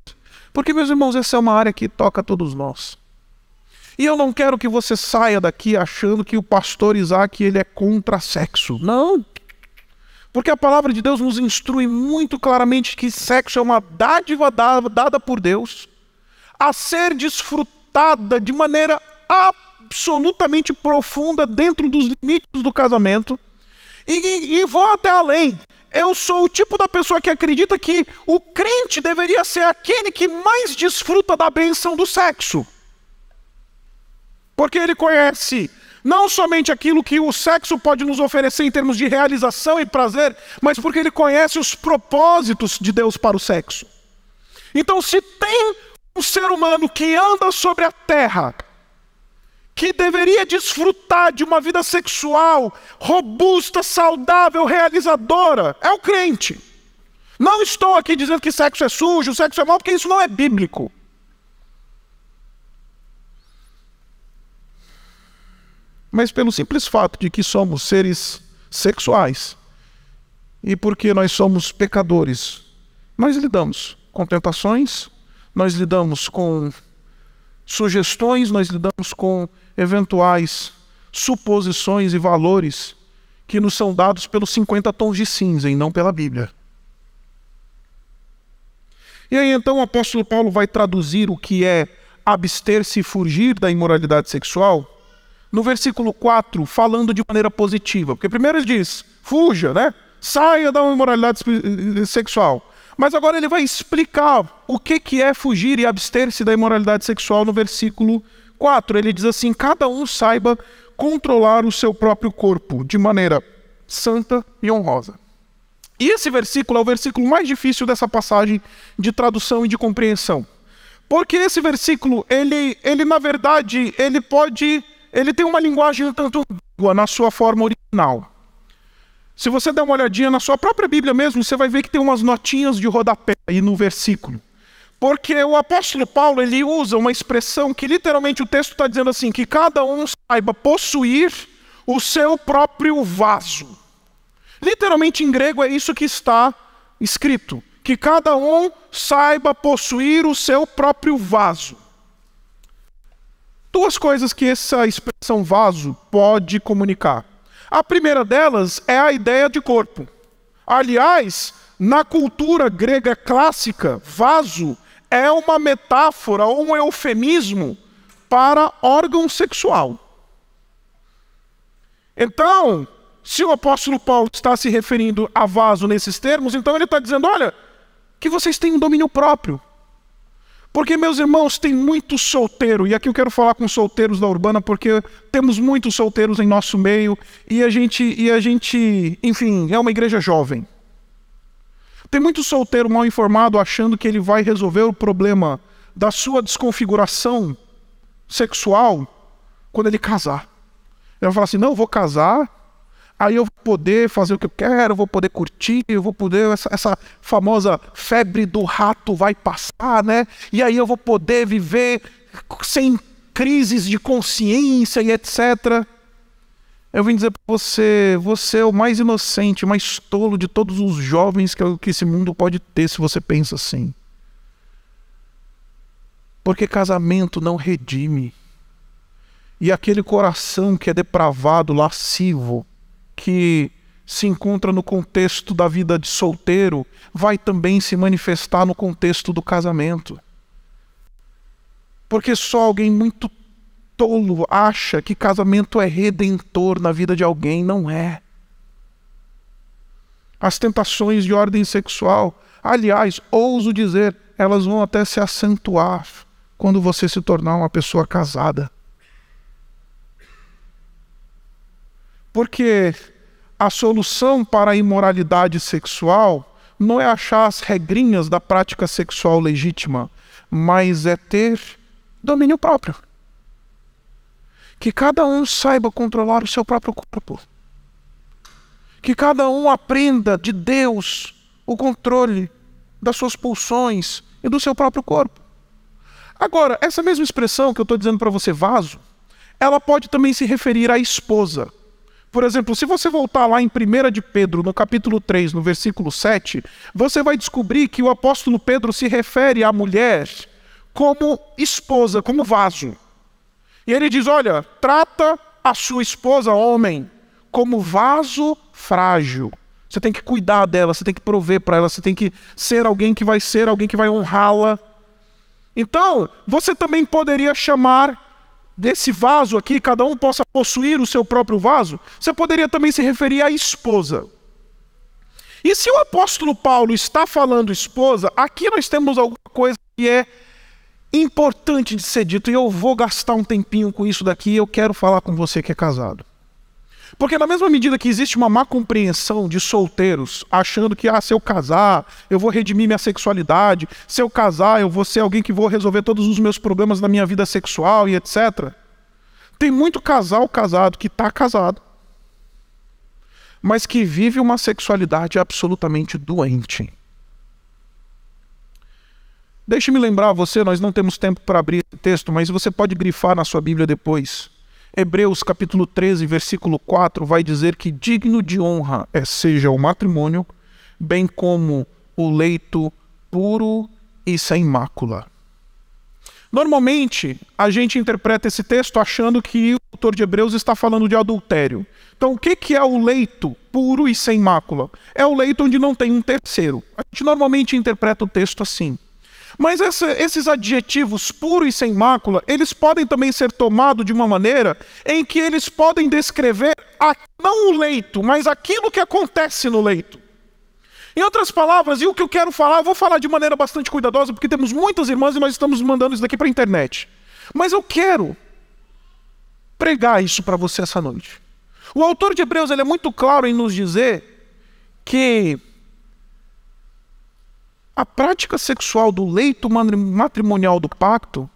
Porque, 0.53 0.73
meus 0.73 0.89
irmãos, 0.89 1.15
essa 1.15 1.35
é 1.35 1.39
uma 1.39 1.53
área 1.53 1.73
que 1.73 1.89
toca 1.89 2.23
todos 2.23 2.53
nós. 2.53 2.97
E 4.01 4.05
eu 4.05 4.17
não 4.17 4.33
quero 4.33 4.57
que 4.57 4.67
você 4.67 4.97
saia 4.97 5.39
daqui 5.39 5.77
achando 5.77 6.25
que 6.25 6.35
o 6.35 6.41
pastor 6.41 6.97
Isaac 6.97 7.43
ele 7.43 7.59
é 7.59 7.63
contra 7.63 8.19
sexo. 8.19 8.79
Não. 8.81 9.23
Porque 10.33 10.49
a 10.49 10.57
palavra 10.57 10.91
de 10.91 11.03
Deus 11.03 11.21
nos 11.21 11.37
instrui 11.37 11.85
muito 11.85 12.39
claramente 12.39 12.97
que 12.97 13.11
sexo 13.11 13.59
é 13.59 13.61
uma 13.61 13.79
dádiva 13.79 14.49
dada 14.49 15.19
por 15.19 15.39
Deus 15.39 15.87
a 16.57 16.73
ser 16.73 17.13
desfrutada 17.13 18.39
de 18.39 18.51
maneira 18.51 18.99
absolutamente 19.29 20.73
profunda 20.73 21.45
dentro 21.45 21.87
dos 21.87 22.05
limites 22.23 22.63
do 22.63 22.73
casamento. 22.73 23.39
E, 24.07 24.13
e, 24.13 24.61
e 24.61 24.65
vou 24.65 24.93
até 24.93 25.11
além. 25.11 25.59
Eu 25.93 26.15
sou 26.15 26.45
o 26.45 26.49
tipo 26.49 26.75
da 26.75 26.87
pessoa 26.87 27.21
que 27.21 27.29
acredita 27.29 27.77
que 27.77 28.03
o 28.25 28.39
crente 28.39 28.99
deveria 28.99 29.43
ser 29.43 29.61
aquele 29.61 30.11
que 30.11 30.27
mais 30.27 30.75
desfruta 30.75 31.37
da 31.37 31.51
benção 31.51 31.95
do 31.95 32.07
sexo. 32.07 32.65
Porque 34.61 34.77
ele 34.77 34.93
conhece 34.93 35.71
não 36.03 36.29
somente 36.29 36.71
aquilo 36.71 37.03
que 37.03 37.19
o 37.19 37.31
sexo 37.31 37.79
pode 37.79 38.05
nos 38.05 38.19
oferecer 38.19 38.63
em 38.63 38.69
termos 38.69 38.95
de 38.95 39.07
realização 39.07 39.79
e 39.79 39.87
prazer, 39.87 40.37
mas 40.61 40.77
porque 40.77 40.99
ele 40.99 41.09
conhece 41.09 41.57
os 41.57 41.73
propósitos 41.73 42.77
de 42.79 42.91
Deus 42.91 43.17
para 43.17 43.35
o 43.35 43.39
sexo. 43.39 43.87
Então, 44.75 45.01
se 45.01 45.19
tem 45.19 45.75
um 46.15 46.21
ser 46.21 46.45
humano 46.51 46.87
que 46.87 47.15
anda 47.15 47.51
sobre 47.51 47.85
a 47.85 47.91
terra, 47.91 48.53
que 49.73 49.91
deveria 49.91 50.45
desfrutar 50.45 51.33
de 51.33 51.43
uma 51.43 51.59
vida 51.59 51.81
sexual 51.81 52.71
robusta, 52.99 53.81
saudável, 53.81 54.63
realizadora, 54.65 55.75
é 55.81 55.89
o 55.89 55.97
crente. 55.97 56.61
Não 57.39 57.63
estou 57.63 57.95
aqui 57.95 58.15
dizendo 58.15 58.39
que 58.39 58.51
sexo 58.51 58.83
é 58.83 58.89
sujo, 58.89 59.33
sexo 59.33 59.59
é 59.59 59.65
mal, 59.65 59.79
porque 59.79 59.93
isso 59.93 60.07
não 60.07 60.21
é 60.21 60.27
bíblico. 60.27 60.91
Mas 66.11 66.31
pelo 66.31 66.51
simples 66.51 66.85
fato 66.85 67.17
de 67.19 67.29
que 67.29 67.41
somos 67.41 67.83
seres 67.83 68.41
sexuais 68.69 69.55
e 70.61 70.75
porque 70.75 71.13
nós 71.13 71.31
somos 71.31 71.71
pecadores, 71.71 72.63
nós 73.17 73.37
lidamos 73.37 73.97
com 74.11 74.25
tentações, 74.25 75.09
nós 75.55 75.73
lidamos 75.73 76.27
com 76.27 76.71
sugestões, 77.65 78.51
nós 78.51 78.67
lidamos 78.67 79.13
com 79.13 79.47
eventuais 79.77 80.73
suposições 81.11 82.13
e 82.13 82.17
valores 82.17 82.95
que 83.47 83.59
nos 83.59 83.73
são 83.73 83.93
dados 83.93 84.27
pelos 84.27 84.49
50 84.49 84.91
tons 84.93 85.17
de 85.17 85.25
cinza 85.25 85.69
e 85.69 85.75
não 85.75 85.91
pela 85.91 86.11
Bíblia. 86.11 86.51
E 89.29 89.37
aí 89.37 89.51
então 89.51 89.77
o 89.77 89.81
apóstolo 89.81 90.25
Paulo 90.25 90.51
vai 90.51 90.67
traduzir 90.67 91.29
o 91.29 91.37
que 91.37 91.63
é 91.63 91.87
abster-se 92.25 92.99
e 92.99 93.03
fugir 93.03 93.57
da 93.57 93.71
imoralidade 93.71 94.29
sexual 94.29 95.00
no 95.51 95.61
versículo 95.63 96.13
4, 96.13 96.65
falando 96.65 97.13
de 97.13 97.23
maneira 97.27 97.51
positiva. 97.51 98.15
Porque 98.15 98.29
primeiro 98.29 98.57
ele 98.57 98.65
diz: 98.65 99.03
fuja, 99.21 99.73
né? 99.73 99.93
Saia 100.19 100.71
da 100.71 100.81
imoralidade 100.83 101.39
sexual. 102.05 102.71
Mas 102.95 103.13
agora 103.13 103.37
ele 103.37 103.47
vai 103.47 103.63
explicar 103.63 104.63
o 104.67 104.79
que, 104.79 104.99
que 104.99 105.21
é 105.21 105.33
fugir 105.33 105.79
e 105.79 105.85
abster-se 105.85 106.43
da 106.43 106.53
imoralidade 106.53 107.03
sexual 107.03 107.43
no 107.43 107.51
versículo 107.51 108.23
4. 108.57 108.97
Ele 108.97 109.11
diz 109.11 109.25
assim: 109.25 109.53
cada 109.53 109.87
um 109.87 110.05
saiba 110.05 110.57
controlar 110.95 111.65
o 111.65 111.71
seu 111.71 111.93
próprio 111.93 112.31
corpo 112.31 112.83
de 112.83 112.97
maneira 112.97 113.43
santa 113.87 114.45
e 114.61 114.71
honrosa. 114.71 115.19
E 115.99 116.09
esse 116.09 116.29
versículo 116.29 116.79
é 116.79 116.81
o 116.81 116.85
versículo 116.85 117.27
mais 117.27 117.47
difícil 117.47 117.85
dessa 117.85 118.07
passagem 118.07 118.61
de 118.97 119.11
tradução 119.11 119.65
e 119.65 119.67
de 119.67 119.77
compreensão. 119.77 120.45
Porque 121.07 121.35
esse 121.35 121.61
versículo, 121.61 122.25
ele, 122.29 122.77
ele 122.83 123.03
na 123.03 123.19
verdade, 123.19 123.93
ele 123.97 124.21
pode, 124.21 124.83
ele 125.11 125.33
tem 125.33 125.45
uma 125.45 125.59
linguagem 125.59 126.11
tanto 126.13 126.43
na 126.95 127.05
sua 127.05 127.29
forma 127.29 127.63
original. 127.65 128.31
Se 129.35 129.49
você 129.49 129.71
der 129.71 129.81
uma 129.81 129.93
olhadinha 129.93 130.29
na 130.29 130.39
sua 130.39 130.57
própria 130.57 130.87
Bíblia 130.87 131.13
mesmo, 131.13 131.43
você 131.43 131.55
vai 131.55 131.67
ver 131.67 131.83
que 131.83 131.89
tem 131.89 131.99
umas 131.99 132.21
notinhas 132.21 132.77
de 132.77 132.87
rodapé 132.87 133.33
aí 133.47 133.61
no 133.61 133.75
versículo. 133.75 134.39
Porque 134.99 135.43
o 135.43 135.55
apóstolo 135.55 136.05
Paulo 136.05 136.41
ele 136.41 136.63
usa 136.63 136.95
uma 136.95 137.11
expressão 137.11 137.73
que 137.73 137.87
literalmente 137.87 138.43
o 138.43 138.45
texto 138.45 138.73
está 138.73 138.87
dizendo 138.87 139.09
assim: 139.09 139.31
que 139.31 139.47
cada 139.47 139.83
um 139.83 140.05
saiba 140.29 140.53
possuir 140.53 141.33
o 141.87 141.99
seu 141.99 142.37
próprio 142.37 143.03
vaso. 143.03 143.77
Literalmente 144.61 145.23
em 145.23 145.31
grego 145.31 145.63
é 145.63 145.67
isso 145.67 145.95
que 145.95 146.05
está 146.05 146.53
escrito: 146.99 147.63
que 147.83 147.97
cada 147.97 148.35
um 148.35 148.71
saiba 148.91 149.55
possuir 149.55 150.25
o 150.25 150.35
seu 150.35 150.67
próprio 150.67 151.17
vaso. 151.17 151.80
Duas 153.71 153.97
coisas 153.97 154.33
que 154.33 154.45
essa 154.45 154.85
expressão 154.85 155.43
vaso 155.43 155.95
pode 156.09 156.59
comunicar. 156.59 157.25
A 157.69 157.83
primeira 157.83 158.25
delas 158.25 158.81
é 158.85 158.99
a 158.99 159.11
ideia 159.11 159.49
de 159.49 159.61
corpo. 159.61 160.05
Aliás, 160.67 161.53
na 161.79 162.03
cultura 162.03 162.69
grega 162.69 163.15
clássica, 163.15 164.01
vaso 164.03 164.77
é 165.09 165.31
uma 165.31 165.57
metáfora 165.57 166.45
ou 166.45 166.65
um 166.65 166.75
eufemismo 166.75 167.77
para 168.29 168.73
órgão 168.81 169.27
sexual. 169.27 169.97
Então, 172.15 172.87
se 173.23 173.43
o 173.43 173.51
apóstolo 173.51 173.99
Paulo 173.99 174.29
está 174.31 174.55
se 174.57 174.69
referindo 174.69 175.29
a 175.33 175.45
vaso 175.45 175.87
nesses 175.87 176.19
termos, 176.19 176.55
então 176.55 176.75
ele 176.75 176.83
está 176.83 176.99
dizendo: 176.99 177.25
olha, 177.27 177.53
que 178.19 178.29
vocês 178.29 178.57
têm 178.57 178.73
um 178.73 178.79
domínio 178.79 179.07
próprio. 179.07 179.59
Porque, 180.73 180.95
meus 180.95 181.19
irmãos, 181.19 181.57
tem 181.57 181.73
muito 181.73 182.17
solteiro, 182.17 182.87
e 182.87 182.95
aqui 182.95 183.09
eu 183.09 183.13
quero 183.13 183.29
falar 183.29 183.53
com 183.55 183.67
solteiros 183.67 184.21
da 184.21 184.27
Urbana, 184.27 184.61
porque 184.61 185.03
temos 185.29 185.59
muitos 185.59 185.93
solteiros 185.95 186.39
em 186.39 186.47
nosso 186.47 186.77
meio, 186.77 187.17
e 187.49 187.61
a 187.61 187.69
gente, 187.69 188.03
e 188.03 188.31
a 188.31 188.39
gente 188.39 189.19
enfim, 189.21 189.71
é 189.71 189.77
uma 189.77 189.91
igreja 189.91 190.21
jovem. 190.21 190.65
Tem 192.09 192.21
muito 192.21 192.43
solteiro 192.43 192.89
mal 192.89 193.05
informado 193.05 193.59
achando 193.59 193.97
que 193.97 194.07
ele 194.07 194.19
vai 194.19 194.43
resolver 194.43 194.83
o 194.83 194.93
problema 194.93 195.59
da 195.95 196.09
sua 196.09 196.41
desconfiguração 196.41 197.55
sexual 198.27 199.05
quando 199.71 199.87
ele 199.87 199.99
casar. 199.99 200.47
Ele 201.21 201.27
vai 201.27 201.33
falar 201.33 201.43
assim: 201.45 201.57
não, 201.57 201.69
eu 201.69 201.75
vou 201.75 201.87
casar, 201.87 202.49
aí 203.21 203.35
eu 203.35 203.45
vou 203.45 203.63
poder 203.63 204.09
fazer 204.09 204.33
o 204.33 204.39
que 204.39 204.47
eu 204.47 204.49
quero, 204.49 204.93
eu 204.93 204.95
vou 204.95 205.05
poder 205.05 205.29
curtir, 205.29 205.83
eu 205.87 206.01
vou 206.01 206.11
poder. 206.13 206.51
Essa, 206.51 206.69
essa, 206.71 206.97
famosa 207.21 207.79
febre 207.93 208.47
do 208.47 208.63
rato 208.63 209.15
vai 209.15 209.35
passar, 209.35 210.03
né? 210.03 210.25
E 210.51 210.63
aí 210.63 210.75
eu 210.75 210.87
vou 210.87 210.97
poder 210.97 211.45
viver 211.45 212.01
sem 212.63 212.99
crises 213.31 213.85
de 213.85 213.99
consciência 213.99 215.01
e 215.01 215.11
etc. 215.11 215.85
Eu 216.91 217.03
vim 217.03 217.15
dizer 217.15 217.29
para 217.29 217.41
você: 217.45 218.17
você 218.19 218.59
é 218.59 218.65
o 218.65 218.73
mais 218.73 218.99
inocente, 218.99 219.67
mais 219.67 219.99
tolo 219.99 220.35
de 220.35 220.47
todos 220.47 220.79
os 220.79 220.95
jovens 220.95 221.53
que, 221.53 221.63
que 221.77 221.91
esse 221.91 222.03
mundo 222.03 222.33
pode 222.33 222.57
ter 222.59 222.89
se 222.89 222.97
você 222.97 223.21
pensa 223.21 223.53
assim. 223.53 223.93
Porque 226.43 226.65
casamento 226.65 227.39
não 227.39 227.55
redime. 227.55 228.33
E 229.59 229.71
aquele 229.71 230.01
coração 230.01 230.75
que 230.75 230.89
é 230.89 230.93
depravado, 230.93 231.71
lascivo, 231.71 232.65
que 233.21 233.71
se 234.03 234.25
encontra 234.25 234.73
no 234.73 234.81
contexto 234.81 235.53
da 235.53 235.67
vida 235.67 235.99
de 235.99 236.07
solteiro, 236.07 236.85
vai 237.13 237.37
também 237.37 237.79
se 237.79 237.95
manifestar 237.95 238.65
no 238.65 238.73
contexto 238.73 239.31
do 239.31 239.43
casamento. 239.43 240.19
Porque 242.09 242.35
só 242.35 242.61
alguém 242.61 242.89
muito 242.89 243.29
tolo 243.95 244.43
acha 244.49 245.03
que 245.03 245.13
casamento 245.13 245.79
é 245.79 245.85
redentor 245.85 246.81
na 246.81 246.91
vida 246.91 247.15
de 247.15 247.23
alguém, 247.23 247.63
não 247.63 247.87
é. 247.91 248.23
As 250.39 250.57
tentações 250.57 251.23
de 251.23 251.31
ordem 251.31 251.63
sexual, 251.63 252.41
aliás, 252.63 253.21
ouso 253.29 253.71
dizer, 253.71 254.17
elas 254.35 254.65
vão 254.65 254.81
até 254.81 255.05
se 255.05 255.19
acentuar 255.19 256.07
quando 256.57 256.81
você 256.81 257.07
se 257.07 257.21
tornar 257.21 257.55
uma 257.55 257.69
pessoa 257.69 258.07
casada. 258.07 258.71
Porque 262.33 262.95
a 263.61 263.69
solução 263.69 264.43
para 264.43 264.71
a 264.71 264.75
imoralidade 264.75 265.59
sexual 265.59 266.57
não 266.79 266.99
é 266.99 267.05
achar 267.05 267.45
as 267.45 267.59
regrinhas 267.59 268.27
da 268.27 268.41
prática 268.41 268.87
sexual 268.87 269.39
legítima, 269.39 270.09
mas 270.49 271.05
é 271.05 271.15
ter 271.15 271.61
domínio 272.23 272.57
próprio. 272.57 272.95
Que 274.79 274.91
cada 274.91 275.27
um 275.27 275.45
saiba 275.45 275.91
controlar 275.91 276.43
o 276.43 276.47
seu 276.47 276.65
próprio 276.65 276.91
corpo. 276.91 277.39
Que 278.99 279.13
cada 279.13 279.47
um 279.47 279.69
aprenda 279.69 280.39
de 280.39 280.51
Deus 280.51 281.35
o 281.63 281.77
controle 281.77 282.49
das 282.99 283.15
suas 283.15 283.35
pulsões 283.35 284.23
e 284.43 284.49
do 284.49 284.59
seu 284.59 284.73
próprio 284.73 285.03
corpo. 285.03 285.39
Agora, 286.39 286.79
essa 286.81 287.03
mesma 287.03 287.23
expressão 287.23 287.75
que 287.75 287.81
eu 287.81 287.83
estou 287.83 287.95
dizendo 287.99 288.17
para 288.17 288.31
você, 288.31 288.51
vaso, 288.51 288.99
ela 289.59 289.79
pode 289.79 290.09
também 290.09 290.33
se 290.33 290.45
referir 290.45 290.89
à 290.89 290.97
esposa. 290.97 291.71
Por 292.31 292.45
exemplo, 292.45 292.73
se 292.75 292.85
você 292.85 293.09
voltar 293.09 293.45
lá 293.45 293.61
em 293.61 293.67
1 293.67 294.09
de 294.09 294.21
Pedro, 294.21 294.63
no 294.63 294.73
capítulo 294.73 295.19
3, 295.19 295.51
no 295.51 295.61
versículo 295.61 296.09
7, 296.09 296.63
você 296.95 297.21
vai 297.21 297.35
descobrir 297.35 297.89
que 297.89 298.01
o 298.01 298.09
apóstolo 298.09 298.57
Pedro 298.57 298.93
se 298.93 299.07
refere 299.09 299.65
à 299.65 299.73
mulher 299.73 300.29
como 300.93 301.37
esposa, 301.57 302.21
como 302.21 302.43
vaso. 302.43 302.95
E 303.85 303.91
ele 303.91 304.09
diz: 304.09 304.27
olha, 304.27 304.63
trata 304.79 305.37
a 305.61 305.73
sua 305.73 306.01
esposa, 306.01 306.53
homem, 306.53 307.11
como 307.51 307.81
vaso 307.81 308.57
frágil. 308.71 309.51
Você 309.89 309.99
tem 309.99 310.13
que 310.13 310.23
cuidar 310.23 310.65
dela, 310.65 310.93
você 310.93 311.03
tem 311.03 311.13
que 311.13 311.19
prover 311.19 311.59
para 311.59 311.75
ela, 311.75 311.89
você 311.89 312.01
tem 312.01 312.15
que 312.15 312.31
ser 312.55 312.85
alguém 312.85 313.13
que 313.13 313.25
vai 313.25 313.41
ser 313.41 313.67
alguém 313.67 313.89
que 313.89 313.97
vai 313.97 314.07
honrá-la. 314.07 314.79
Então, 315.75 316.29
você 316.47 316.73
também 316.73 317.05
poderia 317.05 317.53
chamar 317.53 318.30
desse 318.81 319.11
vaso 319.11 319.57
aqui, 319.57 319.79
cada 319.79 320.03
um 320.03 320.17
possa 320.17 320.43
possuir 320.51 320.99
o 320.99 321.05
seu 321.05 321.23
próprio 321.23 321.59
vaso, 321.59 321.99
você 322.19 322.33
poderia 322.33 322.67
também 322.67 322.91
se 322.91 323.03
referir 323.03 323.43
à 323.43 323.51
esposa. 323.51 324.27
E 325.63 325.75
se 325.75 325.91
o 325.91 325.97
apóstolo 325.97 326.55
Paulo 326.55 326.91
está 326.91 327.27
falando 327.27 327.71
esposa, 327.71 328.33
aqui 328.35 328.71
nós 328.71 328.89
temos 328.89 329.19
alguma 329.19 329.37
coisa 329.53 329.77
que 329.95 330.09
é 330.09 330.25
importante 331.13 331.95
de 331.95 332.01
ser 332.01 332.25
dito, 332.25 332.49
e 332.49 332.55
eu 332.55 332.71
vou 332.71 332.95
gastar 332.95 333.35
um 333.35 333.43
tempinho 333.43 333.93
com 333.93 334.07
isso 334.07 334.23
daqui, 334.23 334.55
eu 334.55 334.65
quero 334.65 334.95
falar 334.95 335.21
com 335.21 335.35
você 335.35 335.61
que 335.61 335.71
é 335.71 335.75
casado. 335.75 336.25
Porque 337.17 337.37
na 337.37 337.47
mesma 337.47 337.69
medida 337.69 337.97
que 337.97 338.07
existe 338.07 338.37
uma 338.37 338.49
má 338.49 338.65
compreensão 338.65 339.47
de 339.47 339.59
solteiros, 339.59 340.45
achando 340.51 340.95
que 340.95 341.07
ah, 341.07 341.19
se 341.19 341.33
eu 341.33 341.39
casar, 341.39 342.05
eu 342.29 342.39
vou 342.39 342.49
redimir 342.49 342.87
minha 342.87 342.97
sexualidade, 342.97 343.87
se 344.07 344.21
eu 344.21 344.29
casar, 344.29 344.81
eu 344.81 344.89
vou 344.89 345.05
ser 345.05 345.19
alguém 345.19 345.43
que 345.43 345.53
vou 345.53 345.67
resolver 345.67 346.01
todos 346.01 346.27
os 346.27 346.39
meus 346.39 346.57
problemas 346.57 347.01
na 347.01 347.07
minha 347.07 347.25
vida 347.25 347.45
sexual 347.45 348.07
e 348.07 348.15
etc. 348.15 348.71
Tem 349.59 349.69
muito 349.69 350.01
casal 350.01 350.47
casado 350.47 350.97
que 350.97 351.07
está 351.07 351.29
casado, 351.29 351.81
mas 353.61 353.85
que 353.85 354.03
vive 354.03 354.39
uma 354.39 354.57
sexualidade 354.57 355.37
absolutamente 355.37 356.17
doente. 356.17 356.91
Deixe-me 359.67 359.99
lembrar 359.99 360.33
você, 360.33 360.63
nós 360.63 360.79
não 360.79 360.91
temos 360.91 361.17
tempo 361.17 361.39
para 361.41 361.59
abrir 361.59 361.83
texto, 362.01 362.31
mas 362.31 362.49
você 362.49 362.71
pode 362.71 362.95
grifar 362.95 363.35
na 363.35 363.45
sua 363.45 363.61
Bíblia 363.61 363.85
depois. 363.85 364.49
Hebreus 364.95 365.41
capítulo 365.41 365.87
13, 365.87 366.25
versículo 366.25 366.77
4 366.77 367.25
vai 367.25 367.43
dizer 367.43 367.77
que 367.77 367.91
digno 367.91 368.43
de 368.43 368.59
honra 368.59 369.07
é 369.13 369.23
seja 369.23 369.71
o 369.71 369.77
matrimônio, 369.77 370.45
bem 370.99 371.25
como 371.25 371.87
o 372.15 372.29
leito 372.29 372.91
puro 373.29 373.89
e 374.25 374.37
sem 374.37 374.65
mácula. 374.65 375.25
Normalmente, 376.51 377.39
a 377.57 377.69
gente 377.69 377.97
interpreta 377.97 378.49
esse 378.49 378.61
texto 378.61 378.99
achando 378.99 379.41
que 379.41 379.75
o 379.75 379.79
autor 379.93 380.13
de 380.13 380.23
Hebreus 380.23 380.53
está 380.53 380.75
falando 380.75 381.07
de 381.07 381.15
adultério. 381.15 381.85
Então, 382.17 382.33
o 382.33 382.37
que 382.37 382.75
é 382.75 382.83
o 382.83 383.01
leito 383.01 383.55
puro 383.71 384.09
e 384.09 384.13
sem 384.13 384.37
mácula? 384.37 384.89
É 385.15 385.25
o 385.25 385.33
leito 385.33 385.63
onde 385.63 385.79
não 385.79 385.95
tem 385.95 386.11
um 386.11 386.21
terceiro. 386.21 386.83
A 386.97 387.03
gente 387.09 387.23
normalmente 387.23 387.77
interpreta 387.77 388.25
o 388.25 388.27
texto 388.27 388.61
assim. 388.61 388.99
Mas 389.57 389.81
essa, 389.81 390.11
esses 390.11 390.47
adjetivos 390.47 391.31
puro 391.31 391.67
e 391.67 391.71
sem 391.71 391.93
mácula, 391.93 392.43
eles 392.47 392.73
podem 392.73 393.05
também 393.05 393.31
ser 393.31 393.51
tomados 393.51 394.05
de 394.05 394.13
uma 394.13 394.27
maneira 394.27 394.77
em 395.05 395.23
que 395.25 395.39
eles 395.39 395.69
podem 395.69 396.07
descrever 396.07 396.73
a, 396.99 397.15
não 397.41 397.69
o 397.69 397.77
leito, 397.77 398.23
mas 398.23 398.47
aquilo 398.47 398.91
que 398.91 398.99
acontece 398.99 399.69
no 399.69 399.81
leito. 399.81 400.19
Em 401.15 401.21
outras 401.23 401.51
palavras, 401.51 402.01
e 402.01 402.07
o 402.07 402.13
que 402.13 402.21
eu 402.21 402.29
quero 402.29 402.51
falar, 402.51 402.77
eu 402.77 402.83
vou 402.83 402.95
falar 402.95 403.17
de 403.17 403.27
maneira 403.27 403.55
bastante 403.55 403.91
cuidadosa, 403.91 404.31
porque 404.31 404.47
temos 404.47 404.71
muitas 404.71 405.09
irmãs 405.09 405.35
e 405.35 405.39
nós 405.39 405.51
estamos 405.51 405.81
mandando 405.81 406.13
isso 406.13 406.21
daqui 406.21 406.37
para 406.37 406.47
a 406.47 406.49
internet. 406.49 407.09
Mas 407.53 407.73
eu 407.73 407.83
quero 407.83 408.35
pregar 409.77 410.23
isso 410.23 410.41
para 410.41 410.55
você 410.55 410.83
essa 410.83 411.01
noite. 411.01 411.41
O 411.93 412.03
autor 412.03 412.33
de 412.33 412.41
Hebreus 412.41 412.71
ele 412.71 412.81
é 412.81 412.85
muito 412.85 413.11
claro 413.11 413.45
em 413.45 413.53
nos 413.53 413.73
dizer 413.73 414.23
que 415.03 415.59
a 418.01 418.05
prática 418.05 418.57
sexual 418.57 419.11
do 419.11 419.29
leito 419.29 419.69
matrimonial 419.69 420.79
do 420.79 420.89
pacto, 420.89 421.47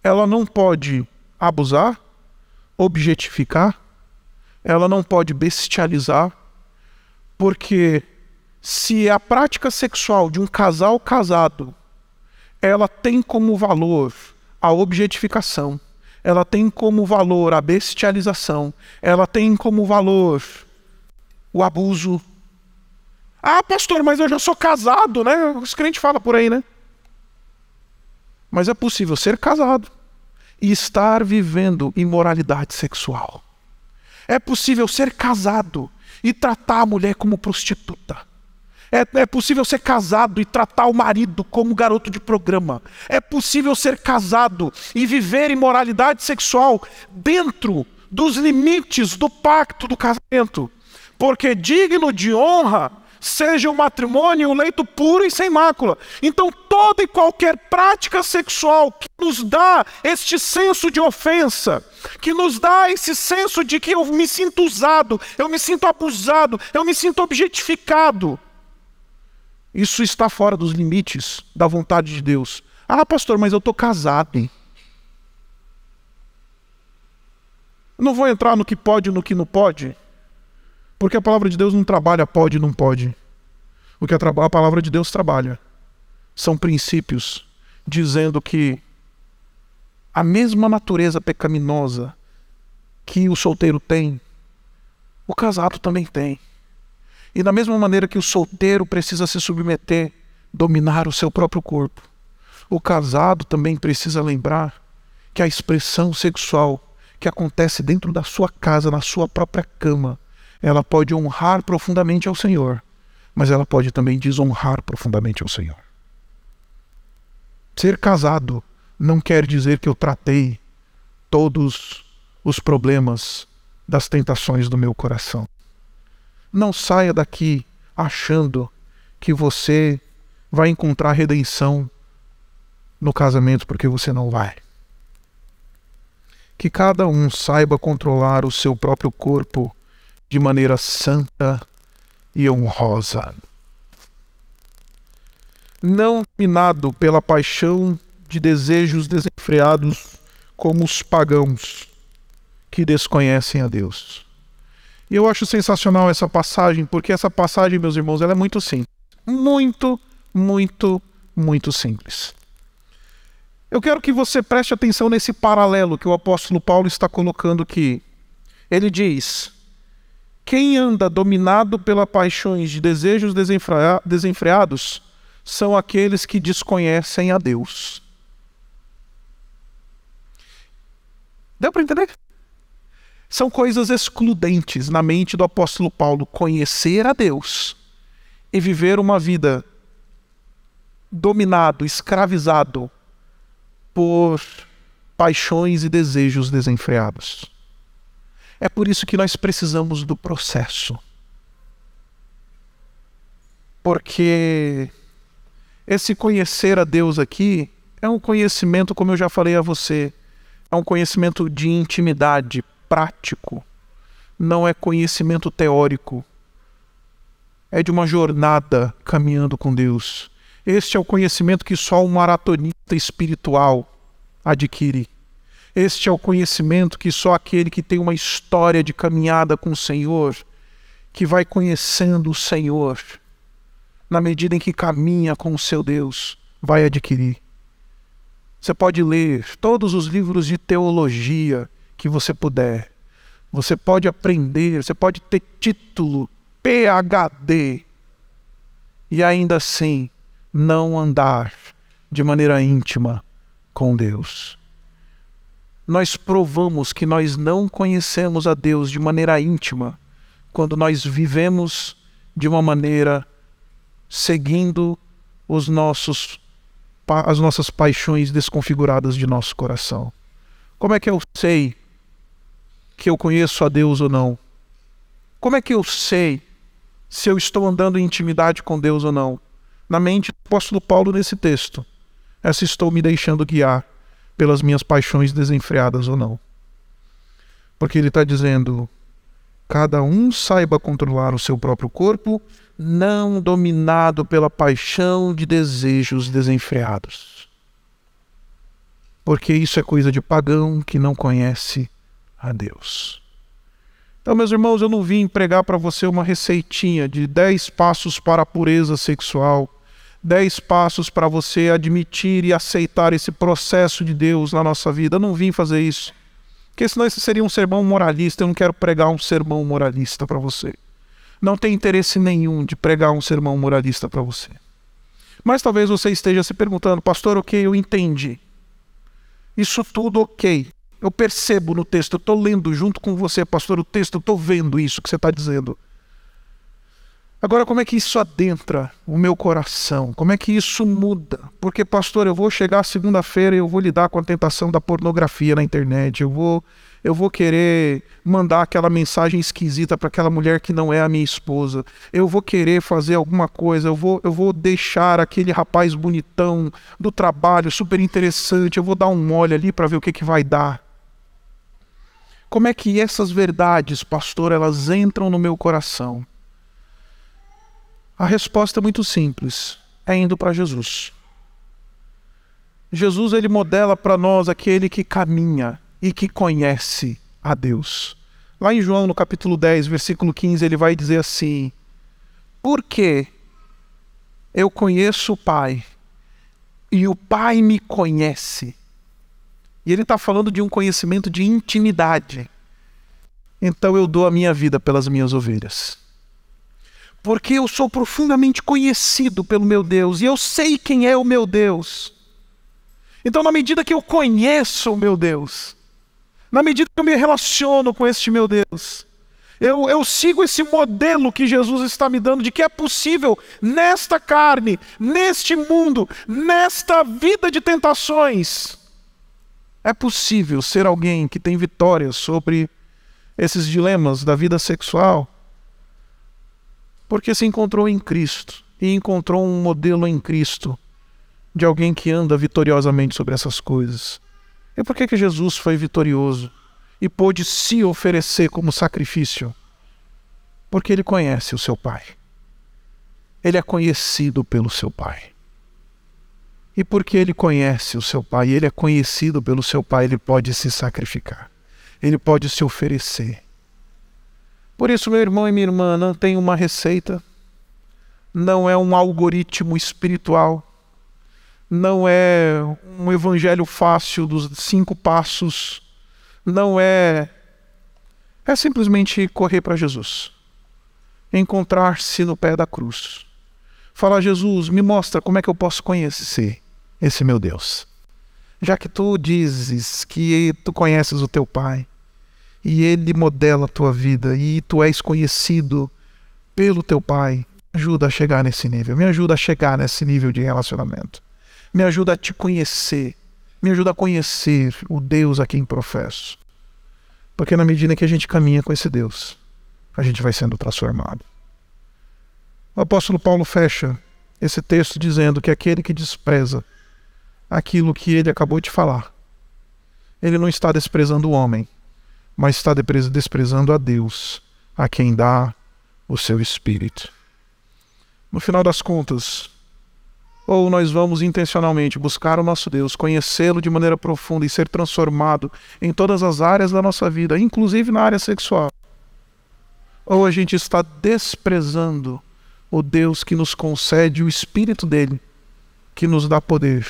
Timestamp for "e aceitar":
312.44-313.12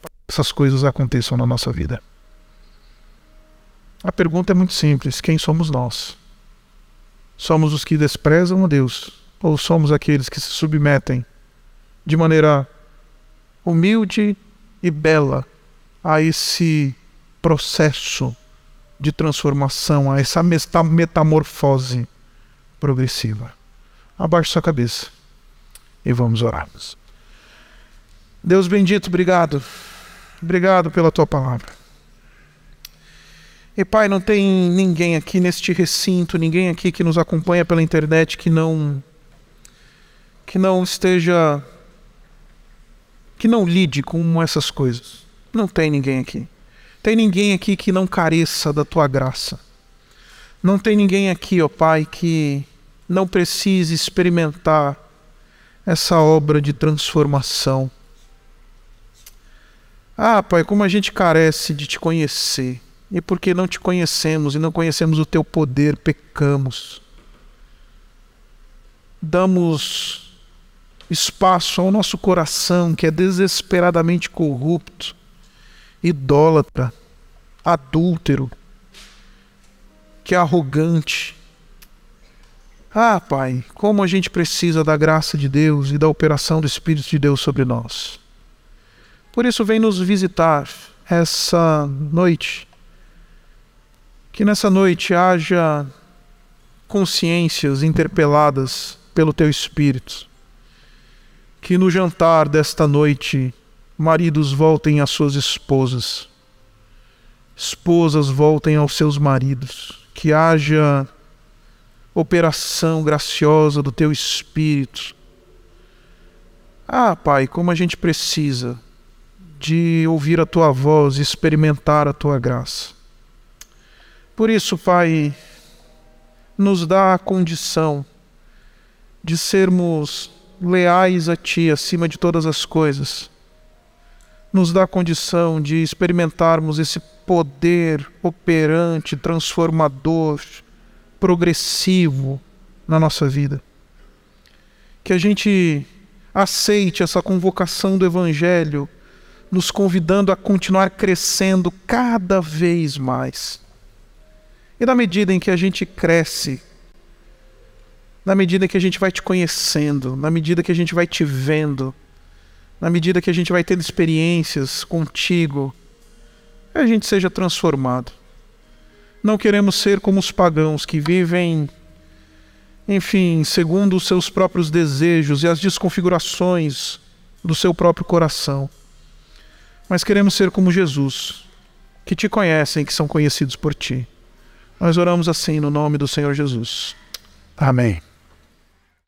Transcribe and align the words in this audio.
para 0.00 0.10
que 0.10 0.32
essas 0.32 0.52
coisas 0.52 0.84
aconteçam 0.84 1.36
na 1.36 1.44
nossa 1.44 1.72
vida. 1.72 2.00
A 4.02 4.10
pergunta 4.10 4.52
é 4.52 4.54
muito 4.54 4.72
simples: 4.72 5.20
quem 5.20 5.38
somos 5.38 5.70
nós? 5.70 6.16
Somos 7.36 7.72
os 7.72 7.84
que 7.84 7.96
desprezam 7.96 8.64
a 8.64 8.68
Deus 8.68 9.22
ou 9.40 9.56
somos 9.56 9.92
aqueles 9.92 10.28
que 10.28 10.40
se 10.40 10.48
submetem 10.48 11.24
de 12.04 12.16
maneira 12.16 12.68
humilde 13.64 14.36
e 14.82 14.90
bela 14.90 15.44
a 16.02 16.20
esse 16.20 16.94
processo 17.40 18.36
de 18.98 19.10
transformação, 19.12 20.10
a 20.10 20.20
essa 20.20 20.42
metamorfose 20.42 22.06
progressiva? 22.78 23.52
Abaixe 24.18 24.50
sua 24.50 24.62
cabeça 24.62 25.08
e 26.04 26.12
vamos 26.12 26.42
orar. 26.42 26.68
Deus 28.42 28.66
bendito, 28.66 29.06
obrigado. 29.06 29.62
Obrigado 30.40 30.90
pela 30.90 31.10
tua 31.10 31.26
palavra. 31.26 31.81
E 33.74 33.86
Pai, 33.86 34.06
não 34.06 34.20
tem 34.20 34.70
ninguém 34.70 35.16
aqui 35.16 35.40
neste 35.40 35.72
recinto, 35.72 36.36
ninguém 36.36 36.68
aqui 36.68 36.92
que 36.92 37.02
nos 37.02 37.16
acompanha 37.16 37.64
pela 37.64 37.82
internet 37.82 38.36
que 38.36 38.50
não 38.50 39.02
que 40.44 40.58
não 40.58 40.82
esteja 40.82 41.64
que 43.38 43.48
não 43.48 43.64
lide 43.64 44.02
com 44.02 44.42
essas 44.42 44.70
coisas. 44.70 45.24
Não 45.54 45.66
tem 45.66 45.90
ninguém 45.90 46.18
aqui. 46.18 46.46
Tem 47.02 47.16
ninguém 47.16 47.54
aqui 47.54 47.74
que 47.74 47.90
não 47.90 48.06
careça 48.06 48.72
da 48.74 48.84
tua 48.84 49.08
graça. 49.08 49.58
Não 50.62 50.78
tem 50.78 50.94
ninguém 50.94 51.30
aqui, 51.30 51.62
ó 51.62 51.68
Pai, 51.68 52.06
que 52.08 52.64
não 53.08 53.26
precise 53.26 53.94
experimentar 53.94 54.98
essa 55.86 56.18
obra 56.18 56.60
de 56.60 56.74
transformação. 56.74 57.90
Ah, 60.16 60.42
Pai, 60.42 60.62
como 60.62 60.82
a 60.82 60.88
gente 60.88 61.10
carece 61.10 61.72
de 61.72 61.86
te 61.86 61.98
conhecer 61.98 62.80
e 63.12 63.20
porque 63.20 63.52
não 63.52 63.68
te 63.68 63.78
conhecemos 63.78 64.54
e 64.54 64.58
não 64.58 64.72
conhecemos 64.72 65.18
o 65.18 65.26
teu 65.26 65.44
poder, 65.44 65.98
pecamos. 65.98 67.02
Damos 69.20 70.32
espaço 71.10 71.82
ao 71.82 71.90
nosso 71.90 72.16
coração 72.16 72.94
que 72.94 73.06
é 73.06 73.10
desesperadamente 73.10 74.30
corrupto, 74.30 75.14
idólatra, 76.02 76.90
adúltero, 77.62 78.50
que 80.24 80.34
é 80.34 80.38
arrogante. 80.38 81.36
Ah, 82.94 83.20
Pai, 83.20 83.62
como 83.74 84.02
a 84.02 84.06
gente 84.06 84.30
precisa 84.30 84.82
da 84.82 84.96
graça 84.96 85.36
de 85.36 85.50
Deus 85.50 85.90
e 85.90 85.98
da 85.98 86.08
operação 86.08 86.62
do 86.62 86.66
Espírito 86.66 87.08
de 87.10 87.18
Deus 87.18 87.42
sobre 87.42 87.64
nós. 87.64 88.18
Por 89.32 89.44
isso, 89.44 89.64
vem 89.66 89.78
nos 89.78 89.98
visitar 89.98 90.68
essa 91.08 91.86
noite 91.86 92.66
que 94.32 94.46
nessa 94.46 94.70
noite 94.70 95.14
haja 95.14 95.86
consciências 96.88 97.82
interpeladas 97.82 98.98
pelo 99.14 99.32
teu 99.32 99.48
espírito. 99.50 100.26
Que 101.60 101.76
no 101.76 101.90
jantar 101.90 102.48
desta 102.48 102.88
noite 102.88 103.54
maridos 103.96 104.52
voltem 104.52 105.00
às 105.00 105.10
suas 105.10 105.34
esposas, 105.34 106.28
esposas 107.54 108.28
voltem 108.28 108.74
aos 108.74 108.96
seus 108.96 109.18
maridos, 109.18 110.06
que 110.14 110.32
haja 110.32 111.06
operação 112.14 113.02
graciosa 113.04 113.82
do 113.82 113.92
teu 113.92 114.10
espírito. 114.10 115.14
Ah, 116.88 117.14
Pai, 117.14 117.46
como 117.46 117.70
a 117.70 117.74
gente 117.74 117.96
precisa 117.96 118.80
de 119.58 120.04
ouvir 120.08 120.40
a 120.40 120.46
tua 120.46 120.72
voz 120.72 121.18
e 121.18 121.22
experimentar 121.22 122.08
a 122.08 122.12
tua 122.12 122.38
graça. 122.38 122.91
Por 124.42 124.50
isso, 124.50 124.76
Pai, 124.76 125.32
nos 126.58 126.84
dá 126.84 127.14
a 127.14 127.18
condição 127.18 128.04
de 129.22 129.38
sermos 129.38 130.32
leais 130.60 131.28
a 131.28 131.36
Ti 131.36 131.70
acima 131.70 132.08
de 132.08 132.18
todas 132.18 132.44
as 132.44 132.64
coisas. 132.64 133.30
Nos 134.52 134.72
dá 134.72 134.82
a 134.82 134.86
condição 134.88 135.60
de 135.60 135.80
experimentarmos 135.80 136.80
esse 136.80 136.98
poder 137.24 138.04
operante, 138.20 139.16
transformador, 139.16 140.40
progressivo 141.20 142.40
na 142.88 142.98
nossa 142.98 143.28
vida. 143.28 143.62
Que 145.04 145.12
a 145.12 145.18
gente 145.18 145.86
aceite 146.34 147.04
essa 147.04 147.22
convocação 147.22 147.96
do 147.96 148.04
Evangelho, 148.04 148.88
nos 149.52 149.70
convidando 149.70 150.32
a 150.32 150.36
continuar 150.36 150.90
crescendo 150.90 151.70
cada 151.86 152.40
vez 152.40 152.98
mais 152.98 153.61
e 154.82 154.84
na 154.84 154.96
medida 154.96 155.32
em 155.32 155.38
que 155.38 155.48
a 155.48 155.54
gente 155.54 155.86
cresce, 155.86 156.60
na 158.24 158.34
medida 158.34 158.66
que 158.66 158.76
a 158.76 158.80
gente 158.80 158.98
vai 158.98 159.12
te 159.12 159.22
conhecendo, 159.22 160.16
na 160.16 160.28
medida 160.28 160.60
que 160.60 160.72
a 160.72 160.74
gente 160.74 160.92
vai 160.92 161.06
te 161.06 161.22
vendo, 161.22 161.94
na 162.80 162.90
medida 162.90 163.22
que 163.22 163.30
a 163.30 163.32
gente 163.32 163.52
vai 163.52 163.62
tendo 163.62 163.80
experiências 163.80 164.82
contigo, 164.82 165.72
a 166.74 166.84
gente 166.84 167.06
seja 167.06 167.30
transformado. 167.30 168.10
Não 169.22 169.38
queremos 169.38 169.76
ser 169.76 170.00
como 170.00 170.18
os 170.18 170.32
pagãos 170.32 170.84
que 170.84 170.98
vivem, 170.98 171.70
enfim, 172.88 173.44
segundo 173.44 173.94
os 173.94 174.04
seus 174.04 174.28
próprios 174.28 174.68
desejos 174.68 175.44
e 175.44 175.46
as 175.46 175.60
desconfigurações 175.60 176.98
do 177.44 177.54
seu 177.54 177.72
próprio 177.72 178.04
coração. 178.04 178.68
Mas 179.88 180.02
queremos 180.02 180.34
ser 180.34 180.50
como 180.50 180.72
Jesus, 180.72 181.44
que 182.04 182.16
te 182.16 182.28
conhecem, 182.28 182.84
que 182.84 182.92
são 182.92 183.06
conhecidos 183.06 183.54
por 183.54 183.76
ti. 183.76 184.08
Nós 184.82 184.96
oramos 184.96 185.28
assim 185.28 185.60
no 185.60 185.70
nome 185.70 185.96
do 185.96 186.08
Senhor 186.08 186.34
Jesus. 186.34 186.96
Amém. 187.56 188.02